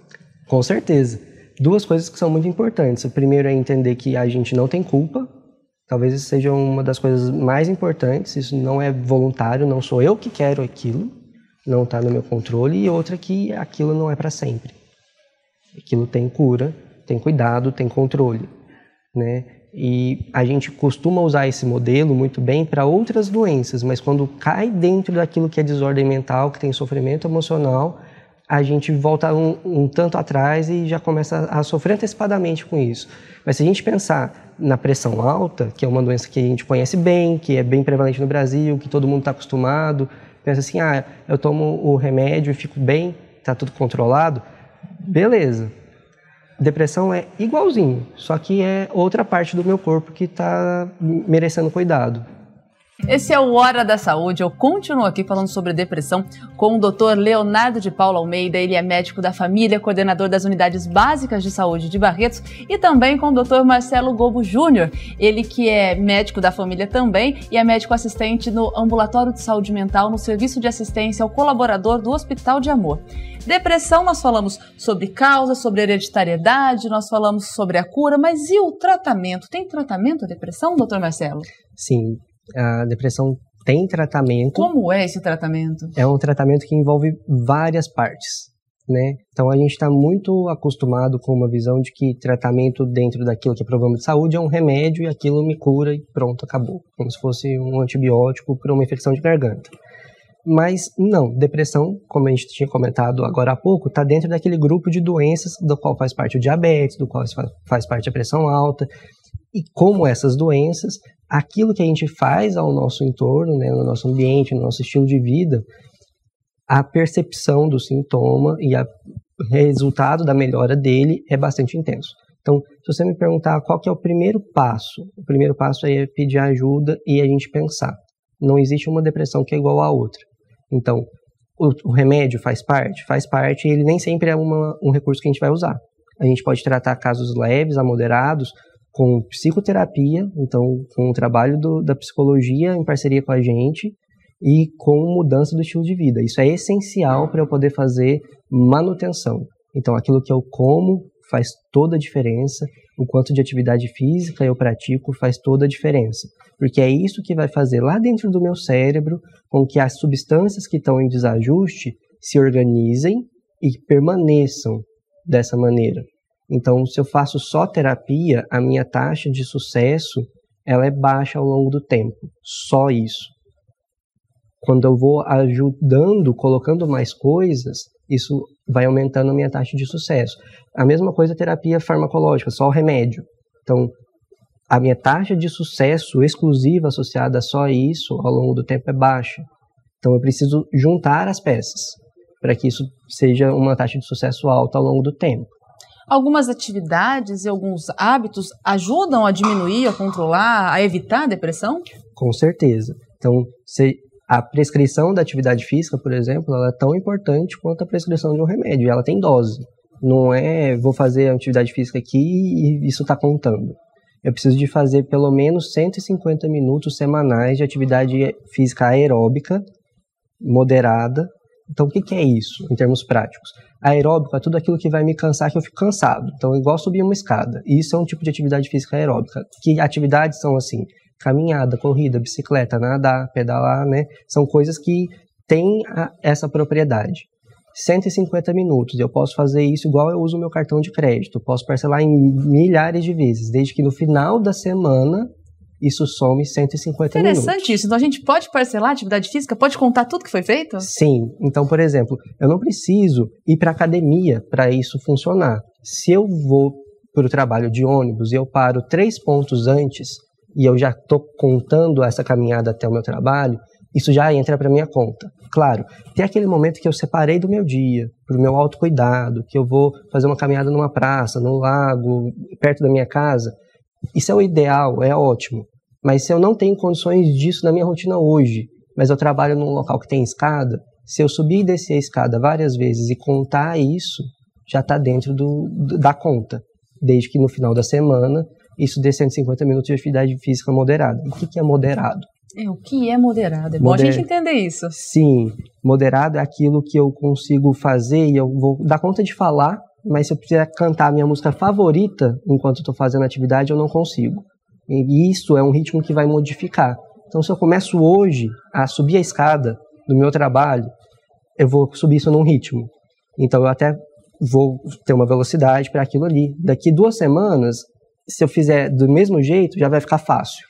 [0.47, 1.19] Com certeza.
[1.59, 3.03] Duas coisas que são muito importantes.
[3.03, 5.27] O primeiro é entender que a gente não tem culpa.
[5.87, 8.35] Talvez isso seja uma das coisas mais importantes.
[8.35, 11.11] Isso não é voluntário, não sou eu que quero aquilo,
[11.67, 12.77] não está no meu controle.
[12.77, 14.73] E outra que aquilo não é para sempre.
[15.77, 16.73] Aquilo tem cura,
[17.05, 18.47] tem cuidado, tem controle,
[19.13, 19.45] né?
[19.73, 24.69] E a gente costuma usar esse modelo muito bem para outras doenças, mas quando cai
[24.69, 28.01] dentro daquilo que é desordem mental, que tem sofrimento emocional,
[28.49, 33.07] a gente volta um, um, tanto atrás e já começa a sofrer antecipadamente com isso.
[33.45, 36.65] Mas se a gente pensar na pressão alta, que é uma doença que a gente
[36.65, 40.09] conhece bem, que é bem prevalente no Brasil, que todo mundo está acostumado,
[40.43, 44.41] pensa assim, ah, eu tomo o remédio e fico bem, está tudo controlado,
[44.99, 45.71] beleza.
[46.59, 52.25] Depressão é igualzinho, só que é outra parte do meu corpo que está merecendo cuidado.
[53.07, 54.43] Esse é o Hora da Saúde.
[54.43, 56.23] Eu continuo aqui falando sobre depressão
[56.55, 57.17] com o Dr.
[57.17, 58.57] Leonardo de Paula Almeida.
[58.57, 63.17] Ele é médico da família, coordenador das unidades básicas de saúde de Barretos, e também
[63.17, 63.63] com o Dr.
[63.63, 64.91] Marcelo Gobo Júnior.
[65.17, 69.71] Ele que é médico da família também e é médico assistente no ambulatório de saúde
[69.71, 73.01] mental no serviço de assistência ao colaborador do Hospital de Amor.
[73.45, 78.73] Depressão, nós falamos sobre causa, sobre hereditariedade, nós falamos sobre a cura, mas e o
[78.73, 79.47] tratamento?
[79.49, 81.41] Tem tratamento a depressão, doutor Marcelo?
[81.75, 82.17] Sim,
[82.55, 84.53] a depressão tem tratamento.
[84.53, 85.85] Como é esse tratamento?
[85.95, 87.11] É um tratamento que envolve
[87.45, 88.49] várias partes.
[88.87, 89.17] Né?
[89.31, 93.61] Então a gente está muito acostumado com uma visão de que tratamento dentro daquilo que
[93.61, 96.81] é problema de saúde é um remédio e aquilo me cura e pronto, acabou.
[96.97, 99.69] Como se fosse um antibiótico para uma infecção de garganta.
[100.43, 104.89] Mas não, depressão, como a gente tinha comentado agora há pouco, está dentro daquele grupo
[104.89, 107.23] de doenças do qual faz parte o diabetes, do qual
[107.67, 108.87] faz parte a pressão alta.
[109.53, 110.95] E como essas doenças,
[111.29, 115.05] aquilo que a gente faz ao nosso entorno, né, no nosso ambiente, no nosso estilo
[115.05, 115.63] de vida,
[116.67, 118.85] a percepção do sintoma e o
[119.51, 122.09] resultado da melhora dele é bastante intenso.
[122.41, 126.05] Então, se você me perguntar qual que é o primeiro passo, o primeiro passo é
[126.07, 127.93] pedir ajuda e a gente pensar.
[128.39, 130.21] Não existe uma depressão que é igual à outra.
[130.71, 131.03] Então,
[131.59, 133.03] o, o remédio faz parte?
[133.05, 135.75] Faz parte e ele nem sempre é uma, um recurso que a gente vai usar.
[136.19, 138.51] A gente pode tratar casos leves a moderados
[138.99, 143.95] com psicoterapia, então com o trabalho do, da psicologia em parceria com a gente
[144.41, 146.21] e com mudança do estilo de vida.
[146.21, 148.19] Isso é essencial para eu poder fazer
[148.51, 149.47] manutenção.
[149.73, 152.65] Então, aquilo que eu como faz toda a diferença,
[152.97, 156.27] o quanto de atividade física eu pratico faz toda a diferença,
[156.57, 160.67] porque é isso que vai fazer lá dentro do meu cérebro com que as substâncias
[160.67, 163.15] que estão em desajuste se organizem
[163.63, 164.81] e permaneçam
[165.25, 166.03] dessa maneira.
[166.49, 170.21] Então, se eu faço só terapia, a minha taxa de sucesso
[170.65, 172.15] ela é baixa ao longo do tempo.
[172.43, 173.27] Só isso.
[174.59, 177.77] Quando eu vou ajudando, colocando mais coisas,
[178.09, 180.35] isso vai aumentando a minha taxa de sucesso.
[180.75, 183.23] A mesma coisa a terapia farmacológica, só o remédio.
[183.61, 183.89] Então,
[184.69, 188.93] a minha taxa de sucesso exclusiva associada a só isso ao longo do tempo é
[188.93, 189.41] baixa.
[189.97, 191.81] Então, eu preciso juntar as peças
[192.41, 195.47] para que isso seja uma taxa de sucesso alta ao longo do tempo.
[196.09, 201.81] Algumas atividades e alguns hábitos ajudam a diminuir, a controlar, a evitar a depressão?
[202.15, 202.95] Com certeza.
[203.17, 203.97] Então, se
[204.27, 208.41] a prescrição da atividade física, por exemplo, ela é tão importante quanto a prescrição de
[208.41, 208.89] um remédio.
[208.89, 209.59] Ela tem dose.
[210.01, 213.75] Não é vou fazer a atividade física aqui e isso está contando.
[214.23, 219.63] Eu preciso de fazer pelo menos 150 minutos semanais de atividade física aeróbica
[220.39, 221.27] moderada.
[221.69, 223.51] Então, o que, que é isso em termos práticos?
[223.81, 226.29] Aeróbico é tudo aquilo que vai me cansar, que eu fico cansado.
[226.35, 227.61] Então, igual subir uma escada.
[227.65, 229.41] Isso é um tipo de atividade física aeróbica.
[229.63, 230.85] Que atividades são assim?
[231.19, 234.05] caminhada, corrida, bicicleta, nadar, pedalar, né?
[234.27, 235.07] São coisas que
[235.47, 237.27] têm a, essa propriedade.
[237.75, 242.01] 150 minutos, eu posso fazer isso igual eu uso meu cartão de crédito, posso parcelar
[242.01, 245.29] em milhares de vezes, desde que no final da semana
[245.81, 247.69] isso some 150 Interessante minutos.
[247.69, 247.85] isso.
[247.85, 249.55] Então a gente pode parcelar a atividade física?
[249.55, 250.79] Pode contar tudo que foi feito?
[250.79, 251.31] Sim.
[251.41, 255.61] Então, por exemplo, eu não preciso ir para academia para isso funcionar.
[255.83, 256.73] Se eu vou
[257.13, 260.09] para o trabalho de ônibus e eu paro três pontos antes,
[260.55, 263.59] e eu já estou contando essa caminhada até o meu trabalho,
[263.95, 265.31] isso já entra para minha conta.
[265.51, 265.83] Claro,
[266.15, 269.65] tem aquele momento que eu separei do meu dia, para o meu autocuidado, que eu
[269.65, 273.51] vou fazer uma caminhada numa praça, num lago, perto da minha casa.
[274.15, 275.65] Isso é o ideal, é ótimo.
[276.03, 279.71] Mas se eu não tenho condições disso na minha rotina hoje, mas eu trabalho num
[279.71, 283.77] local que tem escada, se eu subir e descer a escada várias vezes e contar
[283.77, 284.23] isso,
[284.67, 286.61] já está dentro do, da conta.
[287.01, 288.45] Desde que no final da semana
[288.77, 291.19] isso dê 150 minutos de atividade física moderada.
[291.25, 292.19] O que, é moderado?
[292.57, 293.75] É, o que é moderado?
[293.75, 294.07] É bom Moder...
[294.07, 294.87] a gente entender isso.
[294.91, 295.51] Sim,
[295.83, 300.27] moderado é aquilo que eu consigo fazer e eu vou dar conta de falar, mas
[300.27, 304.43] se eu precisar cantar a minha música favorita enquanto estou fazendo atividade, eu não consigo.
[304.87, 306.97] E isso é um ritmo que vai modificar.
[307.27, 309.77] Então, se eu começo hoje a subir a escada
[310.07, 310.89] do meu trabalho,
[311.57, 312.89] eu vou subir isso num ritmo.
[313.37, 313.95] Então, eu até
[314.41, 316.55] vou ter uma velocidade para aquilo ali.
[316.57, 317.77] Daqui duas semanas,
[318.27, 320.65] se eu fizer do mesmo jeito, já vai ficar fácil.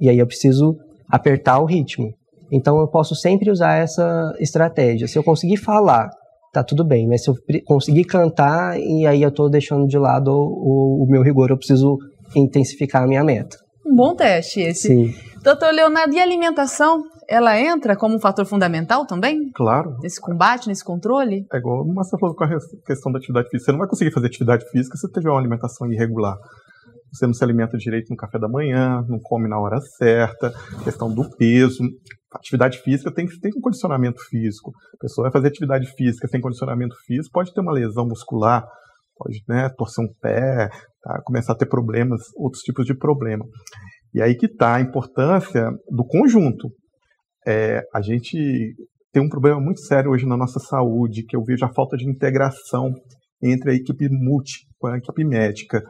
[0.00, 0.76] E aí eu preciso
[1.08, 2.12] apertar o ritmo.
[2.50, 5.06] Então eu posso sempre usar essa estratégia.
[5.06, 6.10] Se eu conseguir falar,
[6.54, 7.34] tá tudo bem, mas se eu
[7.64, 11.98] conseguir cantar, e aí eu estou deixando de lado o, o, meu rigor, eu preciso
[12.34, 13.56] intensificar a minha meta.
[13.84, 14.88] Um bom teste esse.
[14.88, 15.14] Sim.
[15.42, 17.02] Doutor Leonardo, e a alimentação?
[17.28, 19.50] Ela entra como um fator fundamental também?
[19.54, 19.96] Claro.
[20.02, 21.46] Nesse combate, nesse controle?
[21.52, 22.48] É igual você falou com a
[22.86, 23.64] questão da atividade física.
[23.64, 26.36] Você não vai conseguir fazer atividade física se você tiver uma alimentação irregular
[27.14, 30.52] você não se alimenta direito no café da manhã, não come na hora certa,
[30.82, 31.84] questão do peso.
[32.34, 34.72] Atividade física tem que ter um condicionamento físico.
[34.94, 38.66] A pessoa vai fazer atividade física sem condicionamento físico, pode ter uma lesão muscular,
[39.16, 40.68] pode né, torcer um pé,
[41.02, 43.44] tá, começar a ter problemas, outros tipos de problema.
[44.12, 46.70] E aí que está a importância do conjunto.
[47.46, 48.74] É, a gente
[49.12, 52.08] tem um problema muito sério hoje na nossa saúde, que eu vejo a falta de
[52.08, 52.90] integração
[53.42, 55.82] entre a equipe multi com a equipe médica.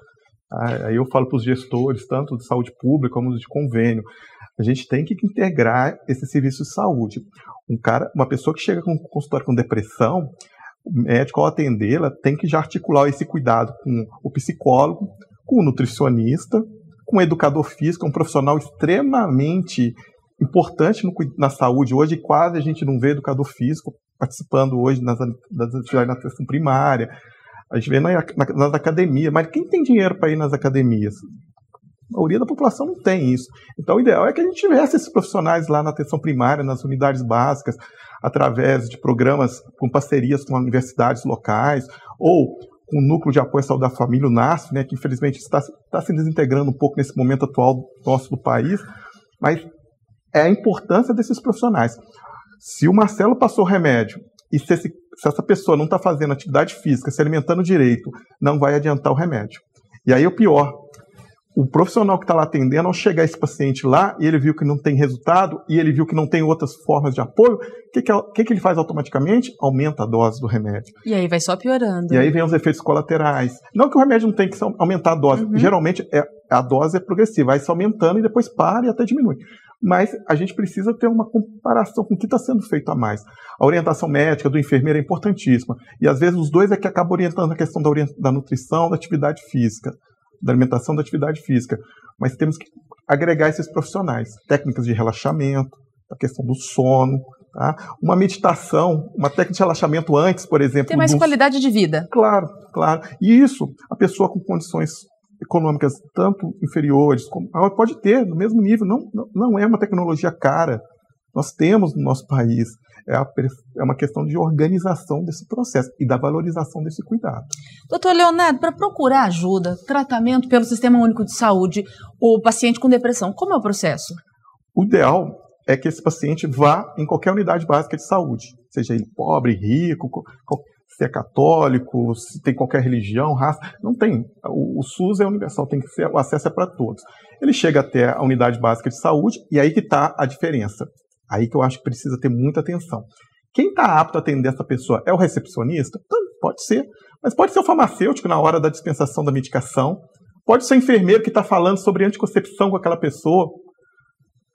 [0.84, 4.02] Aí eu falo para os gestores, tanto de saúde pública como de convênio,
[4.58, 7.20] a gente tem que integrar esse serviço de saúde.
[7.68, 10.28] Um cara, uma pessoa que chega com um consultório com depressão,
[10.84, 15.08] o médico ao atendê-la tem que já articular esse cuidado com o psicólogo,
[15.44, 16.62] com o nutricionista,
[17.06, 19.92] com o educador físico, um profissional extremamente
[20.40, 21.94] importante no, na saúde.
[21.94, 26.46] Hoje quase a gente não vê educador físico participando hoje nas, nas atividades na atenção
[26.46, 27.08] primária,
[27.70, 31.14] a gente vê na, na, nas academias, mas quem tem dinheiro para ir nas academias?
[32.14, 33.48] Maioria da população não tem isso.
[33.78, 36.84] Então, o ideal é que a gente tivesse esses profissionais lá na atenção primária, nas
[36.84, 37.76] unidades básicas,
[38.22, 41.86] através de programas com parcerias com universidades locais,
[42.18, 42.56] ou
[42.86, 45.58] com o Núcleo de Apoio à Saúde da Família, o NASF, né, que infelizmente está,
[45.58, 48.80] está se desintegrando um pouco nesse momento atual nosso do país,
[49.40, 49.66] mas
[50.34, 51.96] é a importância desses profissionais.
[52.58, 54.20] Se o Marcelo passou remédio
[54.52, 58.10] e se, esse, se essa pessoa não está fazendo atividade física, se alimentando direito,
[58.40, 59.60] não vai adiantar o remédio.
[60.06, 60.72] E aí o pior,
[61.56, 64.64] o profissional que está lá atendendo, ao chegar esse paciente lá e ele viu que
[64.64, 67.58] não tem resultado e ele viu que não tem outras formas de apoio, o
[67.92, 69.52] que, que, que, que, ele faz automaticamente?
[69.60, 70.92] Aumenta a dose do remédio.
[71.06, 72.12] E aí vai só piorando.
[72.12, 73.60] E aí vem os efeitos colaterais.
[73.72, 75.44] Não que o remédio não tem que aumentar a dose.
[75.44, 75.56] Uhum.
[75.56, 79.36] Geralmente é, a dose é progressiva, vai se aumentando e depois para e até diminui.
[79.80, 83.22] Mas a gente precisa ter uma comparação com o que está sendo feito a mais.
[83.60, 85.76] A orientação médica do enfermeiro é importantíssima.
[86.00, 88.96] E às vezes os dois é que acabam orientando a questão da, da nutrição, da
[88.96, 89.92] atividade física
[90.44, 91.78] da alimentação, da atividade física.
[92.20, 92.66] Mas temos que
[93.08, 95.76] agregar esses profissionais, técnicas de relaxamento,
[96.10, 97.18] a questão do sono,
[97.52, 97.74] tá?
[98.02, 100.88] uma meditação, uma técnica de relaxamento antes, por exemplo.
[100.88, 101.18] Ter mais do...
[101.18, 102.06] qualidade de vida.
[102.12, 103.02] Claro, claro.
[103.20, 104.90] E isso, a pessoa com condições
[105.42, 110.80] econômicas tanto inferiores, como, pode ter no mesmo nível, não, não é uma tecnologia cara.
[111.34, 112.68] Nós temos no nosso país
[113.08, 113.26] é, a,
[113.78, 117.44] é uma questão de organização desse processo e da valorização desse cuidado.
[117.88, 121.84] Doutor Leonardo, para procurar ajuda, tratamento pelo Sistema Único de Saúde,
[122.20, 124.14] o paciente com depressão, como é o processo?
[124.74, 129.06] O ideal é que esse paciente vá em qualquer unidade básica de saúde, seja ele
[129.14, 130.08] pobre, rico,
[130.96, 134.24] se é católico, se tem qualquer religião, raça, não tem.
[134.46, 137.02] O, o SUS é universal, tem que ser, o acesso é para todos.
[137.42, 140.86] Ele chega até a unidade básica de saúde e aí que está a diferença.
[141.30, 143.02] Aí que eu acho que precisa ter muita atenção.
[143.52, 145.98] Quem está apto a atender essa pessoa é o recepcionista?
[146.40, 146.84] Pode ser.
[147.22, 150.00] Mas pode ser o farmacêutico na hora da dispensação da medicação.
[150.44, 153.48] Pode ser o enfermeiro que está falando sobre anticoncepção com aquela pessoa.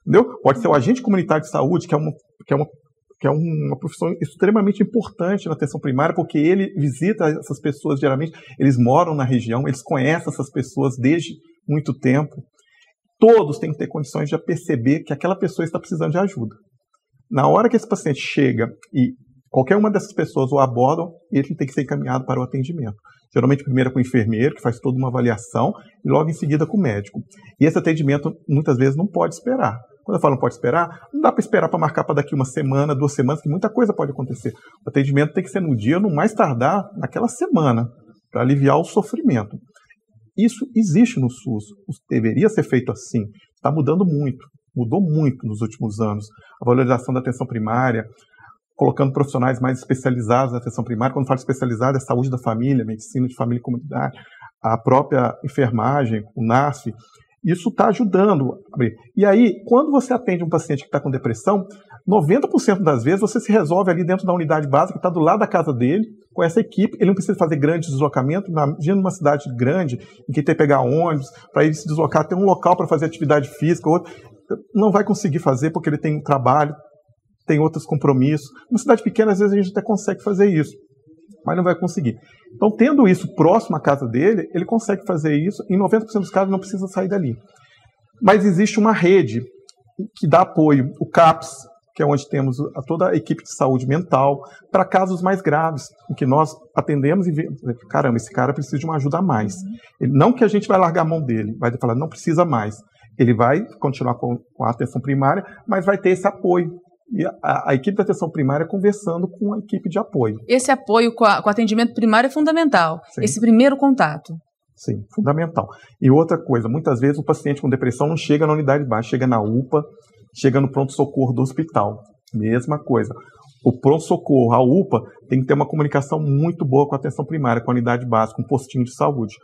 [0.06, 0.38] Entendeu?
[0.42, 2.12] Pode ser o agente comunitário de saúde, que é uma,
[2.46, 2.66] que é uma,
[3.18, 8.32] que é uma profissão extremamente importante na atenção primária, porque ele visita essas pessoas geralmente,
[8.58, 11.34] eles moram na região, eles conhecem essas pessoas desde
[11.68, 12.36] muito tempo
[13.20, 16.56] todos têm que ter condições de perceber que aquela pessoa está precisando de ajuda.
[17.30, 19.12] Na hora que esse paciente chega e
[19.48, 22.96] qualquer uma dessas pessoas o abordam, ele tem que ser encaminhado para o atendimento.
[23.32, 25.72] Geralmente, primeiro com o enfermeiro, que faz toda uma avaliação,
[26.04, 27.20] e logo em seguida com o médico.
[27.60, 29.78] E esse atendimento, muitas vezes, não pode esperar.
[30.02, 32.44] Quando eu falo não pode esperar, não dá para esperar para marcar para daqui uma
[32.44, 34.52] semana, duas semanas, que muita coisa pode acontecer.
[34.84, 37.88] O atendimento tem que ser no dia, no mais tardar, naquela semana,
[38.32, 39.56] para aliviar o sofrimento.
[40.36, 41.64] Isso existe no SUS,
[42.08, 43.24] deveria ser feito assim.
[43.54, 46.26] Está mudando muito, mudou muito nos últimos anos.
[46.60, 48.04] A valorização da atenção primária,
[48.74, 51.12] colocando profissionais mais especializados na atenção primária.
[51.12, 54.16] Quando falo especializado, é saúde da família, medicina de família e comunidade,
[54.62, 56.94] a própria enfermagem, o NASF.
[57.44, 58.58] Isso está ajudando.
[59.16, 61.66] E aí, quando você atende um paciente que está com depressão,
[62.08, 65.40] 90% das vezes você se resolve ali dentro da unidade básica, que está do lado
[65.40, 66.96] da casa dele, com essa equipe.
[66.96, 68.48] Ele não precisa fazer grandes deslocamentos.
[68.48, 69.96] Imagina numa cidade grande,
[70.28, 73.06] em que tem que pegar ônibus, para ele se deslocar, ter um local para fazer
[73.06, 74.12] atividade física, outro.
[74.74, 76.74] Não vai conseguir fazer porque ele tem um trabalho,
[77.46, 78.48] tem outros compromissos.
[78.70, 80.76] Numa cidade pequena, às vezes a gente até consegue fazer isso,
[81.44, 82.16] mas não vai conseguir.
[82.54, 85.62] Então, tendo isso próximo à casa dele, ele consegue fazer isso.
[85.70, 87.36] Em 90% dos casos, não precisa sair dali.
[88.22, 89.42] Mas existe uma rede
[90.16, 90.90] que dá apoio.
[91.00, 91.50] O CAPS,
[92.00, 94.40] que é onde temos toda a equipe de saúde mental,
[94.72, 98.86] para casos mais graves, em que nós atendemos e vemos, caramba, esse cara precisa de
[98.86, 99.54] uma ajuda a mais.
[100.00, 102.76] Ele, não que a gente vai largar a mão dele, vai falar, não precisa mais.
[103.18, 106.70] Ele vai continuar com, com a atenção primária, mas vai ter esse apoio.
[107.12, 110.36] E a, a, equipe de atenção primária conversando com a equipe de apoio.
[110.48, 113.00] Esse apoio com, a, com o atendimento primário é fundamental.
[113.10, 113.24] Sim.
[113.24, 114.32] Esse primeiro contato.
[114.74, 115.68] Sim, fundamental.
[116.00, 119.26] E outra coisa, muitas vezes o paciente com depressão não chega na unidade baixa, chega
[119.26, 119.84] na UPA,
[120.34, 122.02] chega no pronto-socorro do hospital.
[122.32, 123.14] Mesma coisa.
[123.64, 127.62] O pronto-socorro, a UPA, tem que ter uma comunicação muito boa com a atenção primária,
[127.62, 129.36] com a unidade básica, um postinho de saúde.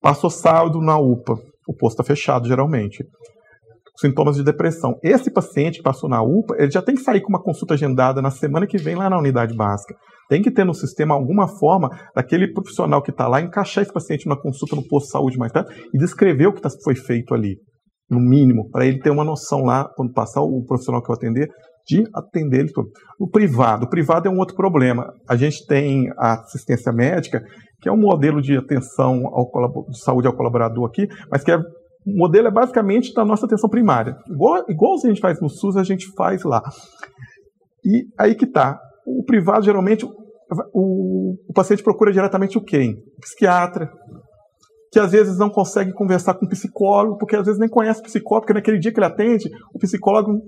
[0.00, 1.34] Passou sábado na UPA,
[1.68, 3.04] o posto está fechado geralmente.
[3.98, 4.98] Sintomas de depressão.
[5.02, 8.22] Esse paciente que passou na UPA, ele já tem que sair com uma consulta agendada
[8.22, 9.94] na semana que vem lá na unidade básica.
[10.28, 14.28] Tem que ter no sistema alguma forma daquele profissional que está lá encaixar esse paciente
[14.28, 17.34] na consulta no posto de saúde mais tarde e descrever o que tá, foi feito
[17.34, 17.58] ali
[18.08, 21.48] no mínimo, para ele ter uma noção lá, quando passar o profissional que eu atender,
[21.86, 22.88] de atender ele todo.
[23.18, 25.12] O privado, o privado é um outro problema.
[25.28, 27.42] A gente tem a assistência médica,
[27.80, 29.50] que é um modelo de atenção ao
[29.88, 31.58] de saúde ao colaborador aqui, mas que é
[32.06, 34.16] o modelo é basicamente da nossa atenção primária.
[34.28, 36.62] Igual, igual a gente faz no SUS, a gente faz lá.
[37.84, 38.78] E aí que tá.
[39.04, 40.04] O privado, geralmente,
[40.72, 42.92] o, o paciente procura diretamente o quem?
[42.92, 43.90] O psiquiatra,
[44.96, 48.04] que às vezes não consegue conversar com o psicólogo, porque às vezes nem conhece o
[48.04, 50.40] psicólogo, porque naquele dia que ele atende, o psicólogo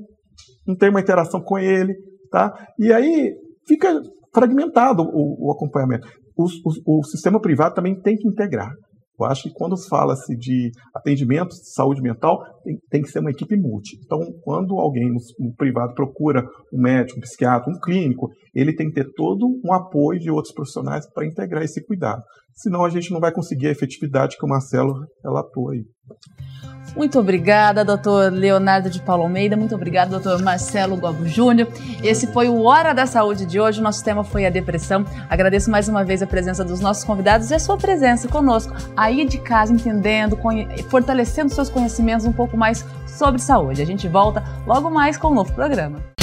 [0.67, 1.95] não tem uma interação com ele,
[2.31, 2.51] tá?
[2.79, 3.35] E aí
[3.67, 4.01] fica
[4.35, 6.09] fragmentado o, o acompanhamento.
[6.35, 8.73] O, o, o, sistema privado também tem que integrar.
[9.21, 13.31] Eu acho que quando fala-se de atendimento de saúde mental, tem, tem, que ser uma
[13.31, 13.99] equipe multi.
[14.03, 16.43] Então, quando alguém no, no, privado procura
[16.73, 20.55] um médico, um psiquiatra, um clínico, ele tem que ter todo um apoio de outros
[20.55, 22.23] profissionais para integrar esse cuidado.
[22.59, 25.87] Senão a gente não vai conseguir a efetividade que o Marcelo relatou aí.
[26.97, 29.57] Muito obrigada, doutor Leonardo de Paulo Almeida.
[29.57, 31.69] Muito obrigada, doutor Marcelo Gobo Júnior.
[32.03, 33.79] Esse foi o Hora da Saúde de hoje.
[33.79, 35.05] O nosso tema foi a depressão.
[35.29, 39.25] Agradeço mais uma vez a presença dos nossos convidados e a sua presença conosco, aí
[39.25, 40.37] de casa, entendendo,
[40.89, 43.81] fortalecendo seus conhecimentos um pouco mais sobre saúde.
[43.81, 46.18] A gente volta logo mais com um novo programa.